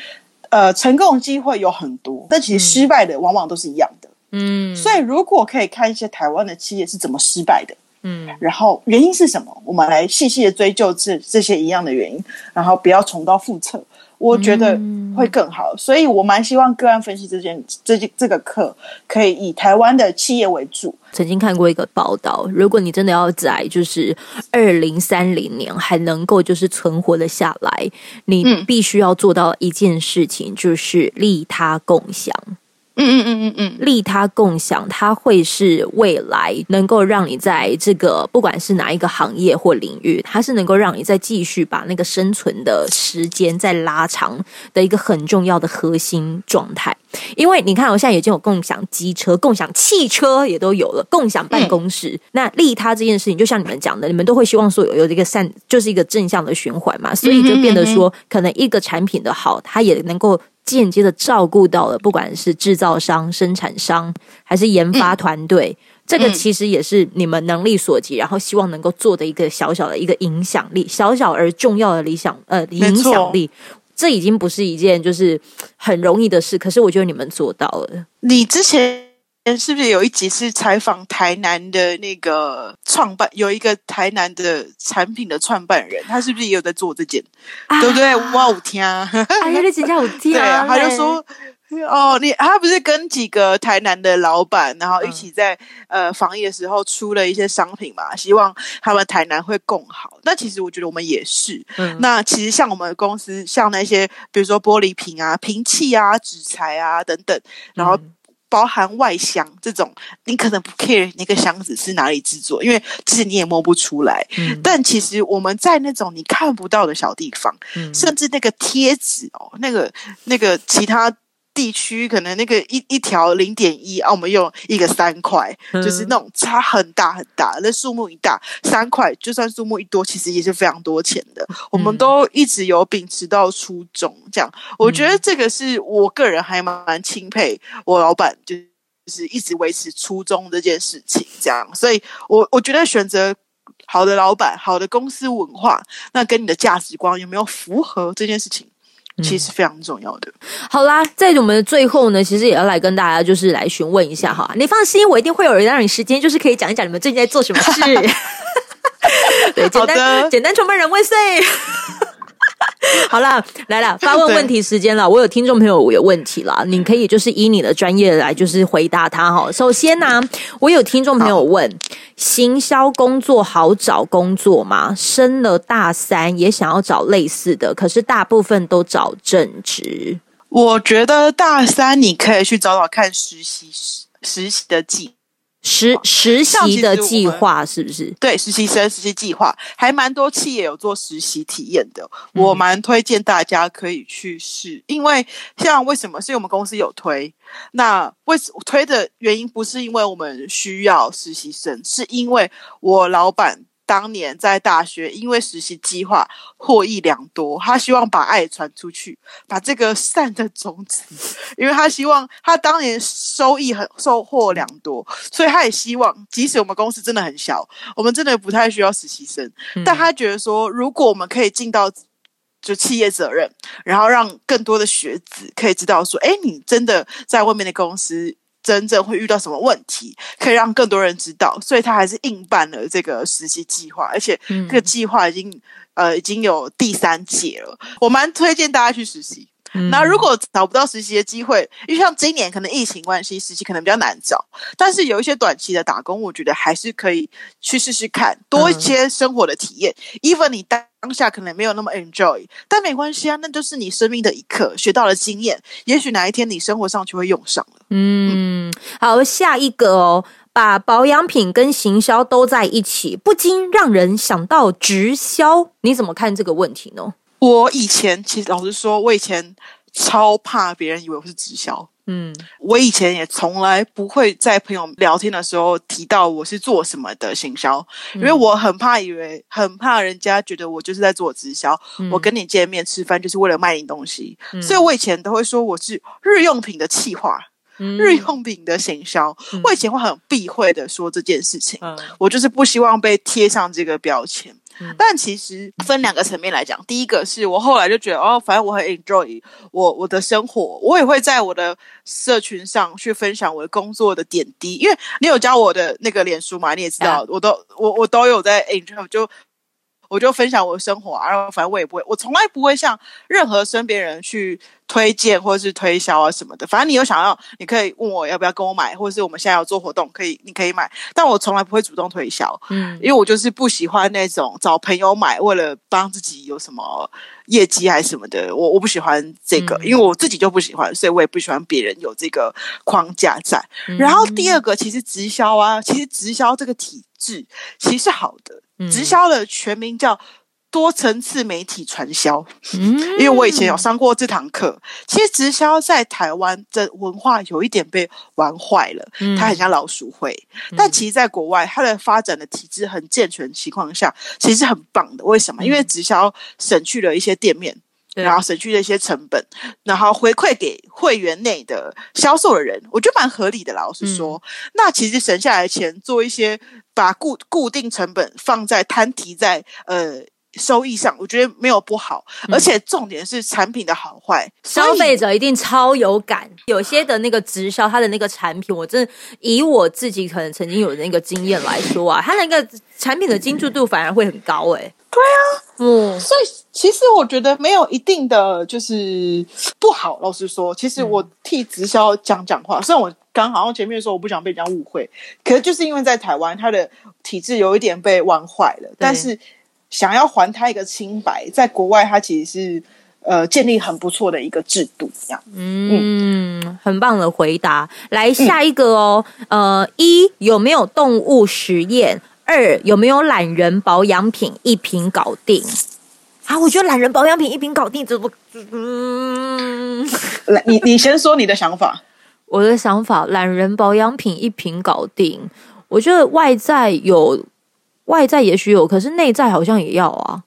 [0.50, 4.08] 呃成功的机会有很多，但其实失败的往往都是一样的。
[4.30, 7.74] 嗯，所以如果可以看一些台湾的企业是怎么失败的。
[8.06, 9.62] 嗯，然后原因是什么？
[9.64, 13.82] 我们来细细的追究这这些一样的原因，然后不要重蹈覆辙，
[14.18, 14.78] 我觉得
[15.16, 15.74] 会更好。
[15.76, 20.94] 所以我蛮希望个案分析这件这这个课可以以台湾的企业为主。
[21.12, 24.16] 曾经看过一个报道，如果你真的要在就是
[24.50, 27.90] 二零三零年还能够就是存活的下来，
[28.24, 32.34] 你必须要做到一件事情，就是利他共享。
[32.46, 32.56] 嗯
[32.96, 44.38] 嗯嗯嗯嗯嗯，利他共享，它会是未来能够让你在这个不管是哪一个行业或领域，它是能够让你再继续把那个生存的时间再拉长
[44.72, 46.96] 的一个很重要的核心状态。
[47.36, 52.18] 因为你看，我现在已经有共享机车、共享汽车也都有了，共享办公室。
[52.32, 60.40] 那利他这件事情，就像你们讲的，你们都会希望说有有一个善，就是一个正向的循环嘛，所以就变得说，可能一个产品的好，它也能够。
[60.64, 73.50] 间接的照顾到了，不管是制造商、生产商，还是研发团队，这个其实也是你们能力所及，然后希望能够做的一个小小的一个影响力，小小而重要的理想呃影响力，
[73.94, 75.40] 这已经不是一件就是
[75.76, 78.06] 很容易的事，可是我觉得你们做到了。
[78.20, 79.13] 你之前。
[79.58, 87.22] 是不是有一集是采访台南的那个创办，有一个台南的产品的创办人，他是不是也有在做这件？
[87.80, 88.16] 对不对？
[88.32, 89.06] 哇，我天啊！
[89.12, 90.32] 哎呀，你真叫我天！
[90.32, 91.22] 对，他就说
[91.86, 98.16] ：“哦，你他不是跟几个台南的老板，然后一起在呃防疫的时候出了一些商品嘛？
[98.16, 100.18] 希望他们台南会更好。
[100.22, 101.62] 那其实我觉得我们也是。
[101.98, 107.38] 那其实像我们公司，像那些比如说玻璃瓶啊、瓶器啊、纸材啊等等，
[107.74, 108.00] 然后。
[108.48, 109.92] 包含外箱这种，
[110.24, 114.26] 你可能不 care 那个箱子是哪里制作，因为其实你也摸不出来。
[114.38, 119.92] 嗯，但其实我们在那种你看不到的小地方，嗯，甚至那个贴纸哦，那个
[120.24, 121.14] 那个其他。
[121.54, 127.56] 地区可能那个一一条零点一啊，我们用一个三块，就是那种差很大很大。
[127.62, 131.46] 那数目一大，三块就算数目一多，其实也是非常多钱的。
[131.70, 138.56] 我们都一直有秉持到初衷，这样我觉得这个是我个人还蛮钦佩我老板，就
[139.06, 141.24] 是一直维持初衷这件事情。
[141.40, 143.32] 这样，所以我我觉得选择
[143.86, 145.80] 好的老板、好的公司文化，
[146.12, 148.66] 那跟你的价值观有没有符合这件事情？
[149.22, 150.32] 其实非常重要的。
[150.70, 154.50] 好啦，在我们的最后呢，其实也要来跟大家就是来询问一下哈。
[154.56, 157.80] 你放心，我一定会有人让你时间，就是可以讲一讲你们最近在做什么事。
[159.54, 161.16] 对，简单简单，创办人万岁。
[163.10, 165.08] 好了，来了，发问问题时间了。
[165.08, 169.50] 我有听众朋友有问题了，你可以就是以你的专业来就是回答他哈。
[169.52, 170.22] 首先呢，
[170.60, 171.70] 我有听众朋友问：
[172.16, 174.94] 行销工作好找工作吗？
[174.96, 180.20] 升了大三也想要找类似的，可是大部分都找正职。
[180.48, 183.68] 我觉得大三你可以去找找看实习
[184.22, 185.14] 实习的技。
[185.64, 188.14] 实实习的计划是不是？
[188.20, 194.84] 对，实习生实习计划还蛮多企业有做实习体验的，我蛮推荐大家可以去试。
[194.86, 196.20] 因为像为什么？
[196.20, 197.34] 是因为我们公司有推。
[197.72, 202.50] 那为什推的原因不是因为我们需要实习生，是因为
[202.80, 203.64] 我老板。
[203.86, 211.02] 当年在大学，因为实习计划获益良多，他希望把爱传出去，把这个善的种子，
[211.56, 219.50] 因为他希望他当年收益很收获良多，所以他也希望，即使我们公司真的很小，我们真的不太需要实习生，
[219.84, 221.90] 但他觉得说，如果我们可以尽到
[222.62, 223.50] 就企业责任，
[223.84, 228.36] 然后让更多的学子可以知道说，哎，你真的在外面的公司。
[228.64, 235.60] 真正会遇到什么问题，可以让更多人知道，所以他还是硬办了这个实习计划，而且这个计划已经
[235.92, 237.78] 呃已经有第三届了。
[238.00, 239.46] 我蛮推荐大家去实习。
[239.90, 244.46] 那如果找不到实习的机会，因为像今年可能疫情关系，实习可能比较难找，
[244.76, 247.28] 但是有一些短期的打工，我觉得还是可以
[247.60, 249.92] 去试试看，多一些生活的体验。
[250.22, 250.62] even 你
[251.04, 257.80] 当下可能没有那么 enjoy，但没关系啊，那就是你生命的一刻，学到了经验，也许哪一天你生活上就会用上了。
[257.90, 260.24] 嗯，好，下一个哦，
[260.54, 267.12] 把保养品跟行销都在一起，不禁让人想到直销，你怎么看这个问题呢？
[267.40, 269.54] 我以前其实老实说，我以前
[269.94, 271.88] 超怕别人以为我是直销。
[272.06, 272.34] 嗯。
[272.58, 282.10] 我以前也从来不会在朋友聊天的时候提到我是做什么的行销，因为我很怕以为很怕人家觉得我就是在做直销，嗯。
[282.10, 284.60] 我跟你见面吃饭就是为了卖你东西，嗯。
[284.60, 287.38] 所以我以前都会说我是日用品的企划。
[287.78, 287.96] 嗯。
[287.98, 291.98] 日用品的行销，我以前会很避讳的说这件事情，嗯。
[292.18, 294.54] 我就是不希望被贴上这个标签。
[294.80, 309.28] 嗯但其实分两个层面来讲，第一个是我后来就觉得，哦，反正我很 enjoy 我我的生活，我也会在我的社群上去分享我的工作的点滴，因为你有加我的那个脸书嘛，你也知道，啊我都我我都有在 enjoy 就。
[310.14, 312.96] 我就分享我的生活啊，然后反正我也不会，我从来不会向
[313.26, 316.64] 任何身边人去推荐或者是推销啊什么的。
[316.68, 327.10] 反正你有想要，你可以问我要不要跟我买，或者是我们现在要做活动，可以你可以买，但我从来不会主动推销，嗯因为我就是不喜欢那种找朋友买，为了帮自己有什么
[327.46, 332.54] 业绩还是什么的，我我不喜欢这个，嗯因为我自己就不喜欢，所以我也不喜欢别人有这个
[332.84, 333.58] 框架在。
[333.88, 337.44] 嗯然后第二个，其实直销啊，其实直销这个体制
[337.78, 340.18] 其实是好的，嗯直销的全名叫。
[340.70, 344.76] 多层次媒体传销，嗯因为我以前有上过这堂课。
[345.06, 350.36] 其实直销在台湾的文化有一点被玩坏了，嗯它很像老鼠会。
[350.76, 355.24] 但其实，在国外，它的发展的体制很健全的情况下，其实是很棒的。
[355.24, 355.64] 为什么？
[355.64, 357.80] 因为直销省去了一些店面，对
[358.14, 359.44] 然后省去了一些成本，
[359.84, 363.82] 然后回馈给会员内的销售的人，我觉得蛮合理的啦。
[363.82, 364.42] 老实说，
[364.74, 366.58] 那其实省下来的钱，做一些
[366.94, 370.22] 把固固定成本放在摊提在呃。
[370.56, 374.48] 收益上，我觉得没有不好，而且重点是产品的好坏。
[374.62, 382.64] 消费者一定超有感，有些的那个直销，它的那个产品，我真的以我自己可能曾经有的那个经验来说啊，它那个
[382.96, 386.40] 产品的精致度反而会很高哎、对啊，嗯所以
[386.72, 389.46] 其实我觉得没有一定的就是
[389.78, 390.18] 不好。
[390.20, 395.08] 老实说，其实我替直销讲讲话，虽然我刚好像前面说我不想被人家误会，
[395.44, 396.90] 可是就是因为在台湾，他的
[397.22, 399.38] 体制有一点被玩坏了，但是
[399.88, 402.82] 想要还他一个清白，在国外他其实是
[403.20, 405.40] 呃建立很不错的一个制度，这样。
[405.54, 407.88] 嗯，很棒的回答。
[408.10, 412.20] 来下一个哦，呃，一有没有动物实验？
[412.44, 415.62] 二有没有懒人保养品一瓶搞定？
[416.46, 418.30] 啊，我觉得懒人保养品一瓶搞定，怎么？
[418.70, 420.06] 嗯，
[420.46, 422.02] 来，你你先说你的想法。
[422.46, 425.48] 我的想法，懒人保养品一瓶搞定。
[425.88, 427.42] 我觉得外在有，
[428.04, 430.44] 外在也许有，可是内在好像也要啊。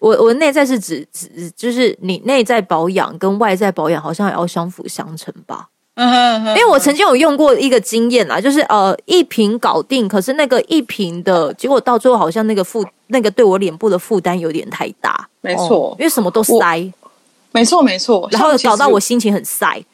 [0.00, 5.68] 我我内在是指指就是你内在保养跟外在保养好像也要相辅相成吧。
[6.00, 15.90] 嗯因为我曾经有用过一个经验啦，就是呃一瓶搞定，可是那个一瓶的结果到最后好像那个负那个对我脸部的负担有点太大，没错。
[15.90, 16.92] 哦因为什么都塞，
[17.50, 19.84] 没错没错，然后搞到我心情很塞。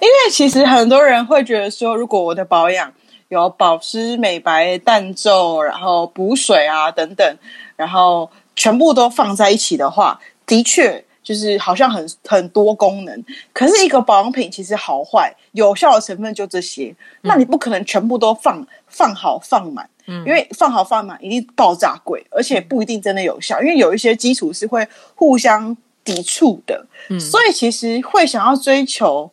[0.00, 2.92] 因为其实很多人会觉得说，如果我的保养
[3.28, 7.38] 有保湿、美白、淡皱，然后补水啊等等，
[7.76, 13.24] 然后全部都放在一起的话，的确就是好像很很多功能。
[13.52, 19.90] 可是一个保养品其实好坏有效的成分就这些，那你不可能全部都放放好放满。
[20.08, 26.86] 因为放好放满一定爆炸贵，而且不一定真的有效，因为有一些基础是会互相抵触的，
[27.18, 29.28] 所以其实会想要追求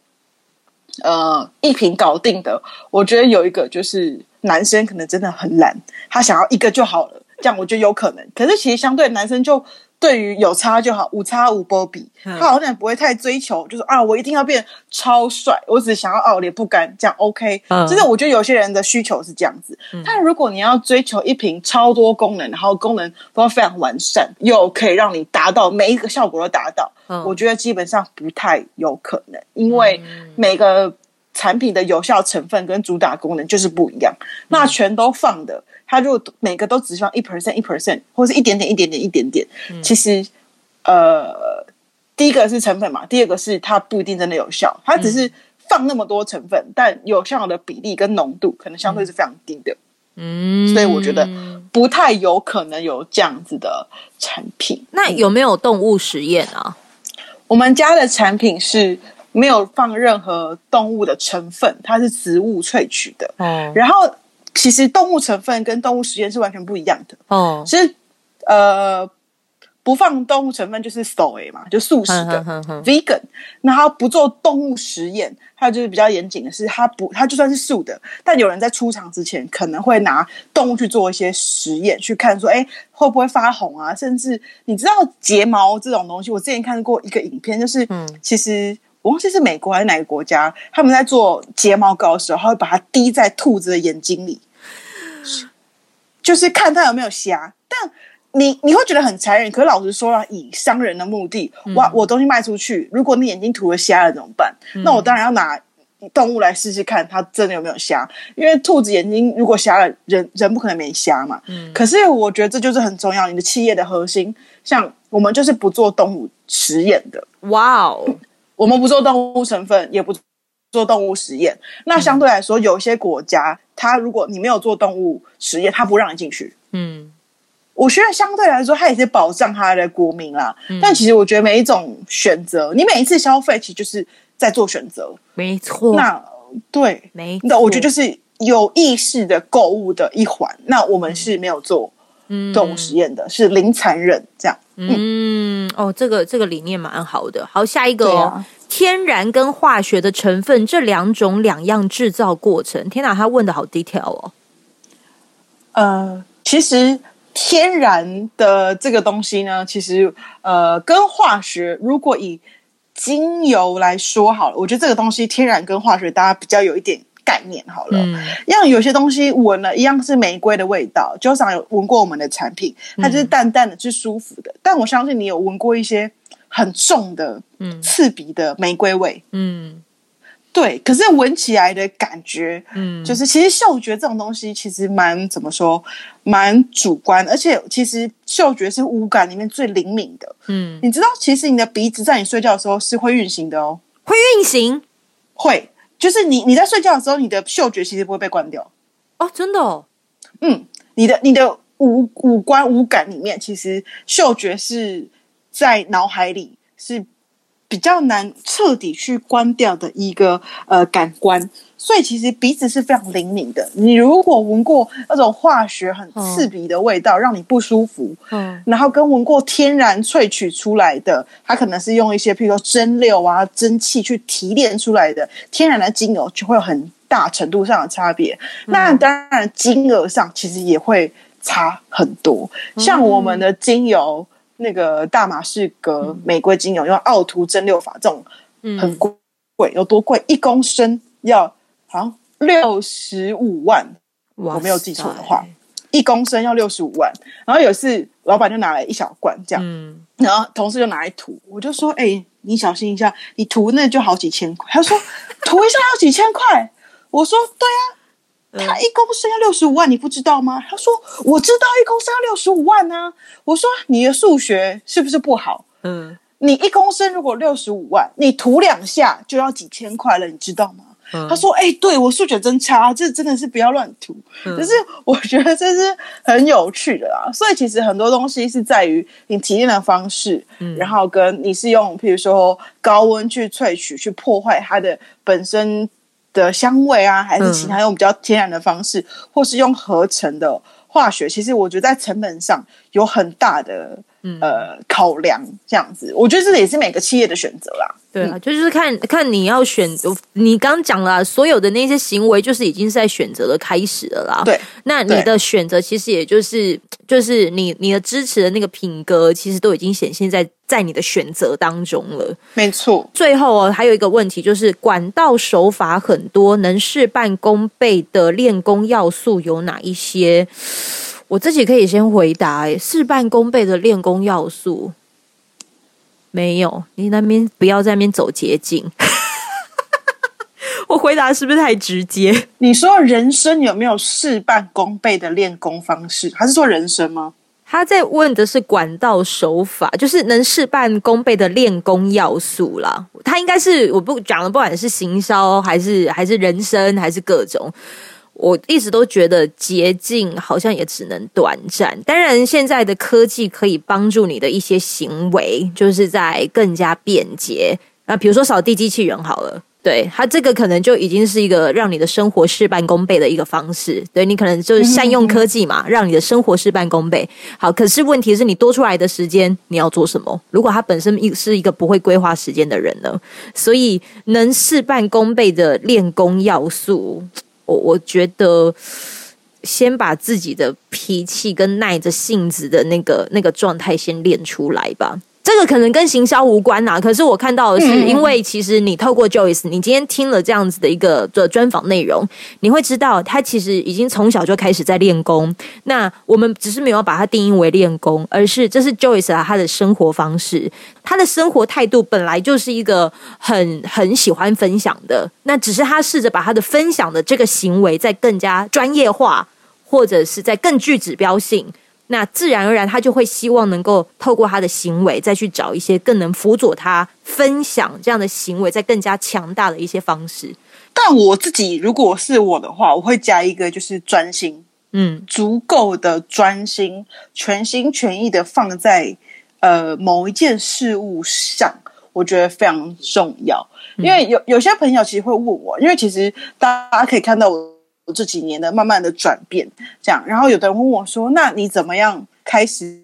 [1.03, 5.79] 呃一瓶搞定的，我觉得有一个就是男生可能真的很懒，
[6.09, 8.27] 他想要一个就好了，这样我觉得有可能。
[8.33, 9.63] 可是其实相对男生就
[10.03, 12.37] 对于有差就好，无差无波比，嗯。
[12.37, 17.63] 他好像也不会太追求，就是啊我一定要变超帅，我只想要啊我脸不干，这样 OK。
[17.69, 17.87] 嗯。
[17.87, 27.23] 就是我觉得有些人的需求是这样子，但如果你要追求一瓶超多功能，然后功能都非常完善，又可以让你达到每一个效果都达到，嗯。
[27.23, 30.03] 我觉得基本上不太有可能，因为
[30.35, 30.93] 每个
[31.33, 34.13] 产品的有效成分跟主打功能就是不一样。
[34.49, 35.63] 那全都放的，
[35.93, 39.45] 它如果每个都只放一 percent 一 percent，或是一点点一点点一点点，
[39.83, 40.25] 其实
[40.85, 41.63] 呃，
[42.15, 45.31] 第一个是成本嘛，第二个是它不一定真的有效，它只是
[45.69, 49.77] 放那么多成分，但有效的比例跟浓度可能相对是非常低的。
[50.15, 51.29] 嗯，所以我觉得
[51.71, 53.85] 不太有可能有这样子的
[54.17, 54.83] 产品。
[54.89, 56.75] 那有没有动物实验啊？
[57.45, 58.97] 我们家的产品是
[59.31, 63.31] 没有放任何动物的成分，它是植物萃取的。
[63.37, 64.11] 嗯然后，
[64.53, 67.17] 其实动物成分跟动物实验是完全不一样的。
[67.27, 67.95] 哦，其实，
[68.45, 69.09] 呃，
[69.81, 72.41] 不放动物成分就是 soy 嘛，就素食的
[72.85, 73.19] vegan。
[73.61, 83.93] 那他不做动物实验，还有就是比较严谨的是，它不它就算是素的，但有人在出厂之前可能会拿动物去做一些实验，去看说，哎，会不会发红啊？
[83.93, 94.41] 甚至你知道睫毛这种东西，我之前看过一个影片，就是嗯其实我忘记是美国还是哪个国家，他们在做睫毛膏的时候，他会把它滴在兔子的眼睛里，
[96.23, 97.91] 就是看它有没有瞎，但。
[98.35, 104.51] 你你会觉得很残忍，可是老实说了，以商人的目的，哇，我东西卖出去，如果你眼睛涂了瞎了怎么办？
[104.83, 105.55] 那我当然要拿
[106.11, 108.09] 动物来试试看，它真的有没有瞎。
[108.33, 111.39] 因为兔子眼睛如果瞎了，人人不可能没瞎嘛。
[111.45, 111.71] 嗯。
[111.75, 117.23] 可是我觉得这就是很重要，你的企业的核心，像我们就是不做动物实验的。
[117.41, 118.03] 哇哦，
[118.63, 120.15] 我们不做动物成分，也不
[120.71, 121.59] 做动物实验。
[121.85, 126.55] 那相对来说，有些国家，它如果你没有做动物实验，它不让你进去。
[126.71, 127.11] 嗯。
[127.75, 130.55] 我觉得相对来说，它也是保障它的国民啦。
[130.79, 134.05] 但其实我觉得每一种选择，你每一次消费，其实就是
[134.37, 135.13] 在做选择。
[135.33, 135.95] 没错。
[135.95, 136.23] 那
[136.71, 137.39] 对，没。
[137.41, 140.55] 那我觉得就是有意识的购物的一环。
[140.67, 141.91] 那我们是没有做
[142.53, 144.55] 动物实验的，是零残忍这样。
[144.75, 144.89] 嗯，
[145.75, 147.47] 哦，这个这个理念蛮好的。
[147.51, 152.89] 好，下一个哦，天然跟化学的成分这两种两样制造过程。
[152.89, 154.31] 天哪，他问的好 detail 哦。
[155.73, 156.99] 呃，其实。
[157.35, 160.13] 天然的这个东西呢，其实
[160.43, 162.39] 呃，跟化学如果以
[162.93, 167.99] 精油来说好了，我觉得这个东西天然跟化学大家比较有一点概念好了。
[167.99, 168.15] 嗯，
[168.47, 174.53] 像有些东西闻了一样是玫瑰的味道，就像有闻过我们的产品，它就是淡淡的，是舒服的。
[174.61, 176.11] 但我相信你有闻过一些
[176.47, 179.81] 很重的、嗯，刺鼻的玫瑰味，嗯。
[180.53, 185.83] 对，可是闻起来的感觉，嗯，就是其实嗅觉这种东西其实蛮怎么说，
[186.21, 194.79] 蛮主观，而且其实嗅觉是五感里面最灵敏的，嗯，你知道，其实你的鼻子在你睡觉的时候是会运行的哦，会运行，
[195.33, 195.71] 会，
[196.03, 198.69] 就是你你在睡觉的时候，你的嗅觉其实不会被关掉，
[199.19, 199.85] 哦，真的，哦，
[200.41, 205.07] 嗯，你的你的五五官五感里面，其实嗅觉是
[205.49, 207.05] 在脑海里是。
[207.69, 211.49] 比较难彻底去关掉的一个呃感官，
[211.83, 213.69] 所以其实鼻子是非常灵敏的。
[213.73, 228.39] 你如果闻过那种化学很刺鼻的味道，让你不舒服，嗯，然后跟闻过天然萃取出来的，它可能是用一些譬如说蒸馏啊、蒸汽去提炼出来的天然的精油，就会有很大程度上的差别。
[228.67, 231.11] 那当然金额上其实也会
[231.41, 232.49] 差很多。
[232.77, 234.25] 像我们的精油。
[234.57, 238.23] 那个大马士革玫瑰精油用奥图蒸馏法，这种
[238.79, 239.11] 很贵，
[239.57, 240.23] 贵有多贵？
[240.27, 241.51] 一公升要
[241.93, 243.85] 好像六十五万，
[244.33, 245.45] 我没有记错的话，
[245.91, 247.13] 一公升要六十五万。
[247.45, 254.97] 然后有一次，老板就拿来一小罐这样，嗯然后同事就拿来涂，我就说：“哎，你小心一下，你涂那就好几千块。”他说
[255.45, 256.71] ：“涂一下要几千块？”
[257.11, 260.59] 我说：“对啊。”他一公升要六十五万，你不知道吗？
[260.67, 260.93] 他说
[261.25, 263.13] 我知道一公升要六十五万呢。
[263.43, 265.65] 我说你的数学是不是不好？
[265.83, 270.85] 嗯，你一公升如果六十五万，你涂两下就要几千块了，你知道吗？
[271.29, 274.15] 他说哎，对我数学真差，这真的是不要乱涂。
[274.43, 274.71] 可是
[275.05, 277.31] 我觉得这是很有趣的啦。
[277.33, 285.89] 所以其实很多东西是在于你提炼的方式，嗯然后跟你是用譬如说高温去萃取，去破坏它的本身。
[286.33, 293.99] 的香味啊，还是其他用比较天然的方式，或是用合成的化学，其实我觉得在成本上有很大的
[294.41, 295.41] 呃考量。
[295.67, 297.95] 这样子，我觉得这也是每个企业的选择啦。
[298.11, 300.15] 对啊，就是看看你要选择。
[300.33, 304.43] 你刚讲了所有的那些行为，就是已经是在选择的开始了啦。
[304.45, 310.47] 对，那你的选择其实也就是就是你你的支持的那个品格，其实都已经显现在。
[310.65, 313.07] 在你的选择当中了，没错。
[313.13, 320.47] 最后哦，还有一个问题就是，管道手法很多，能事半功倍的练功要素有哪一些？
[321.27, 324.91] 我自己可以先回答：事半功倍的练功要素
[326.31, 326.83] 没有。
[326.95, 328.91] 你那边不要在那边走捷径。
[330.89, 332.47] 我回答是不是太直接？
[332.59, 336.31] 你说人生有没有事半功倍的练功方式？
[336.35, 337.33] 还是说人生吗？
[337.65, 343.07] 他在问的是管道手法，就是能事半功倍的练功要素啦。
[343.23, 347.71] 他应该是我不讲的，不管是行销还是还是人生还是各种，
[348.33, 351.97] 我一直都觉得捷径好像也只能短暂。
[352.05, 357.77] 当然，现在的科技可以帮助你的一些行为，就是在更加便捷。
[358.05, 359.63] 那比如说扫地机器人好了。
[359.83, 364.01] 对它这个可能就已经是一个让你的生活事半功倍的一个方式。
[364.13, 367.29] 对你可能就是善用科技嘛，让你的生活事半功倍。
[367.57, 370.39] 好，可是问题是你多出来的时间你要做什么？
[370.51, 373.19] 如果他本身一是一个不会规划时间的人呢？
[373.53, 377.21] 所以能事半功倍的练功要素，
[377.65, 378.73] 我我觉得
[379.63, 385.21] 先把自己的脾气跟耐着性子的那个那个状态先练出来吧。
[385.43, 392.25] 这个可能跟行销无关呐，可是我看到的是，因为其实你透过 Joyce，你今天听了这样子的一个的专访内容，
[392.61, 395.53] 你会知道他其实已经从小就开始在练功。
[395.83, 400.71] 那我们只是没有把它定义为练功，而是这是 Joyce 啊他的生活方式，
[401.03, 405.29] 他的生活态度本来就是一个很很喜欢分享的。
[405.43, 409.45] 那只是他试着把他的分享的这个行为再更加专业化，
[409.83, 411.67] 或者是在更具指标性。
[412.13, 420.55] 那自然而然，他就会希望能够透过他的行为，再去找一些更能辅佐他分享这样的行为，再更加强大的一些方式。
[420.93, 427.03] 但我自己如果是我的话，我会加一个就是专心，嗯，足够的专心，
[427.33, 429.17] 全心全意的放在
[429.59, 431.73] 呃某一件事物上，
[432.13, 433.67] 我觉得非常重要。
[433.97, 437.72] 因为有有些朋友其实会问我，因为其实大家可以看到我。
[438.13, 439.67] 这几年的慢慢的转变，
[440.01, 443.01] 这样，然后有的人问我说：“那你怎么样开始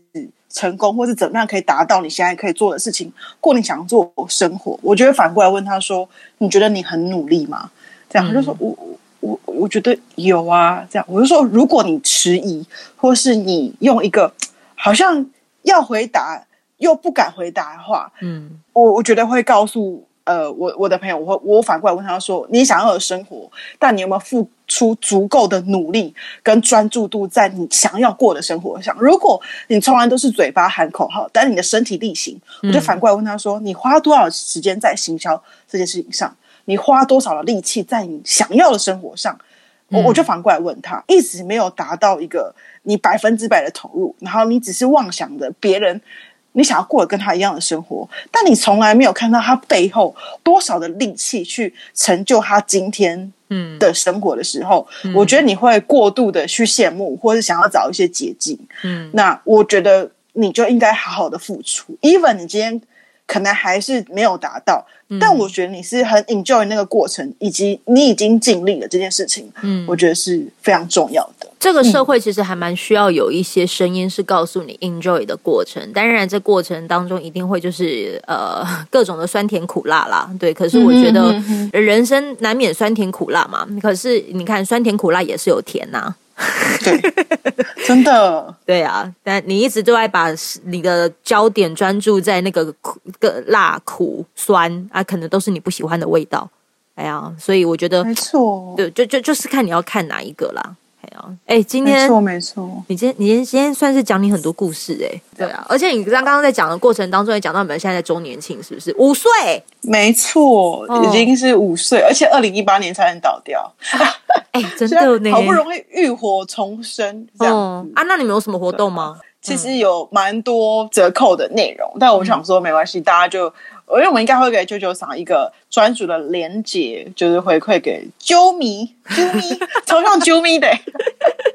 [0.49, 6.07] 成功，或是怎么样可以达到你现在可以做的事情，过你想做生活？”我觉得反过来问他说
[6.39, 7.71] ：“你觉得你很努力吗？”
[8.09, 8.75] 这样，他就说：“我
[9.21, 12.65] 我我觉得有啊。”这样，我就说：“如果你迟疑，
[12.97, 14.33] 或是你用一个
[14.75, 15.25] 好像
[15.61, 16.43] 要回答
[16.77, 23.49] 又不敢回答的话，嗯，我我觉得会告诉。”呃，我我的朋友，我我反过来问他说：“你想要的生活，
[23.79, 26.13] 但你有没有付出足够的努力
[26.43, 28.95] 跟专注度在你想要过的生活上？
[28.99, 36.37] 如果你从来都是嘴巴喊口号，但是你的身体力行，我就反过来问他说：你花多少时间在行销这件事情上？
[36.65, 39.35] 你花多少的力气在你想要的生活上？
[39.87, 42.53] 我我就反过来问他，一直没有达到一个
[42.83, 45.99] 你百分之百的投入，然后你只是妄想着别人。”
[46.53, 53.31] 你想要过得跟他一样的生活，但你从来没有看到他背后多少的力气去成就他今天
[53.79, 58.57] 的生活的时候，我觉得你会过度的去羡慕，或是想要找一些捷径。
[58.83, 62.81] 嗯，那我觉得你就应该好好的付出，even 你今天
[63.29, 64.83] 可能还是没有达到。
[65.19, 71.47] 但我觉得你是很 enjoy 那个过程，以及你已经尽力了这件事情，嗯，我觉得是非常重要的。
[71.59, 80.53] 这个社会其实还蛮需要有一些声音是告诉你 enjoy 的过程，当然这过程当中一定会就是呃各种的酸甜苦辣啦，对。
[80.53, 81.33] 可是我觉得
[81.73, 86.13] 人生难免酸甜苦辣嘛，可是你看酸甜苦辣也是有甜呐。
[86.81, 86.97] 对，
[87.85, 90.27] 真的，对啊，但你一直都在把
[90.63, 96.49] 你的焦点专注在那个苦、个辣、苦、酸啊，可能都是你不喜欢的味道。
[96.95, 100.75] 哎呀，所以我觉得没错，对，就就就是看你要看哪一个啦。
[101.01, 108.93] 哎呀，哎，今天没错没错，你今天你今天今天算是讲你很多故事哎，对啊，而且你刚刚在讲的过程当中也讲到你们现在在周年庆是不是？
[108.97, 109.29] 五岁，
[109.81, 113.73] 没错，已经是五岁，而且二零一八年才能倒掉。
[114.51, 117.55] 哎，真的呢，好不容易浴火重生这样
[117.95, 118.03] 啊？
[118.03, 119.19] 那你们有什么活动吗？
[119.41, 123.45] 其实有蛮多折扣的内容，但我想说没关系，大家就，
[123.87, 129.41] 因为我们应该会给舅舅上一个专属的连接，就是回馈给啾咪啾咪，
[129.85, 130.67] 超像啾咪的。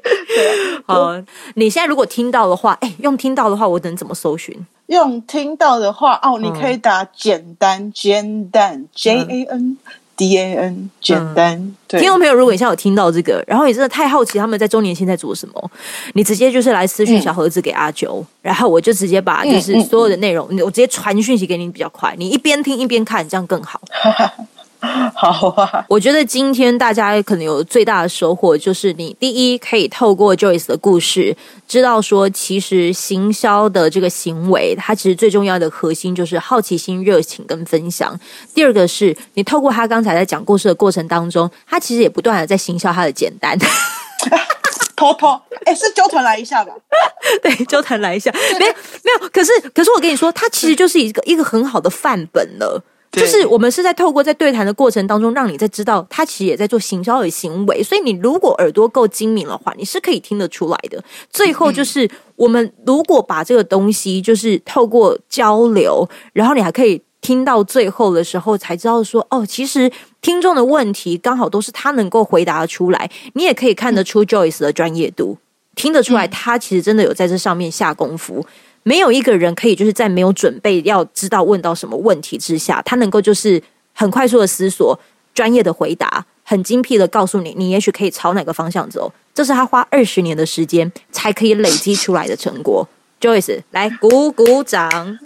[0.03, 1.15] 对，好，
[1.53, 4.65] 你现在如果听到的话，哎，用听到的话，我能怎么搜寻？
[4.87, 9.77] 用听到的话，哦，你可以打简单简单 J A N。
[10.17, 15.71] D A N 简单，听众朋友，如果你现在有听到这个，然后你真的太好奇他们在周年庆在做什么，
[16.13, 23.81] 你直接就是来私讯小盒子给阿九，然后我就直接把就是所有的内容，我直接传讯息给你比较快，你一边听一边看，这样更好。
[25.15, 31.35] 好啊，我觉得今天大家可能有最大的收获，就是你第一可以透过 Joyce 的故事，
[31.67, 38.17] 知道说其实行销的这个行为，它其实最重要的核心就是好奇心、热情跟分享。
[38.53, 43.57] 第二个是你透过他刚才在讲故事的过程当中，他其实也不断的在行销他的简单。
[44.95, 46.71] 偷偷，哎，是纠团来一下吧？
[47.43, 49.29] 对，纠团来一下，没有没有。
[49.29, 52.81] 可是可是我跟你说，他其实就是一个一个很好的范本了。
[53.15, 61.03] 就是我们是在透过在对谈的过程当中，让你在知道他其实也在做行销的行为，所以你如果耳朵够精明的话，你是可以听得出来的。
[61.29, 69.91] 最后就是我们如果把这个东西就是透过交流，然后你还可以听到最后的时候，才知道说哦，其实
[70.21, 75.37] 听众的问题刚好都是他能够回答出来，你也可以看得出 Joyce 的专业度，
[75.75, 78.45] 听得出来他其实真的有在这上面下功夫。
[78.87, 83.61] 没有一个人可以就是在没有准备要知道问到什么问题之下，他能够就是
[83.93, 84.97] 很快速的思索，
[85.33, 89.11] 专业的回答，很精辟的告诉你，你也许可以朝哪个方向走。
[89.33, 92.87] 这是他花二十年的时间才可以累积出来的成果。
[93.19, 95.17] Joyce，来鼓鼓掌，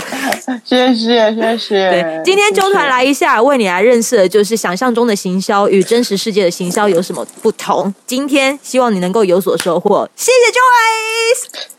[0.63, 1.91] 谢谢谢谢。
[1.91, 7.93] 对， 今天周团来一下，为你来认识的就是想象中的行销与真实世界的行销有什么不同。
[8.07, 10.09] 今天希望你能够有所收获。
[10.15, 11.78] 谢谢 Joyce，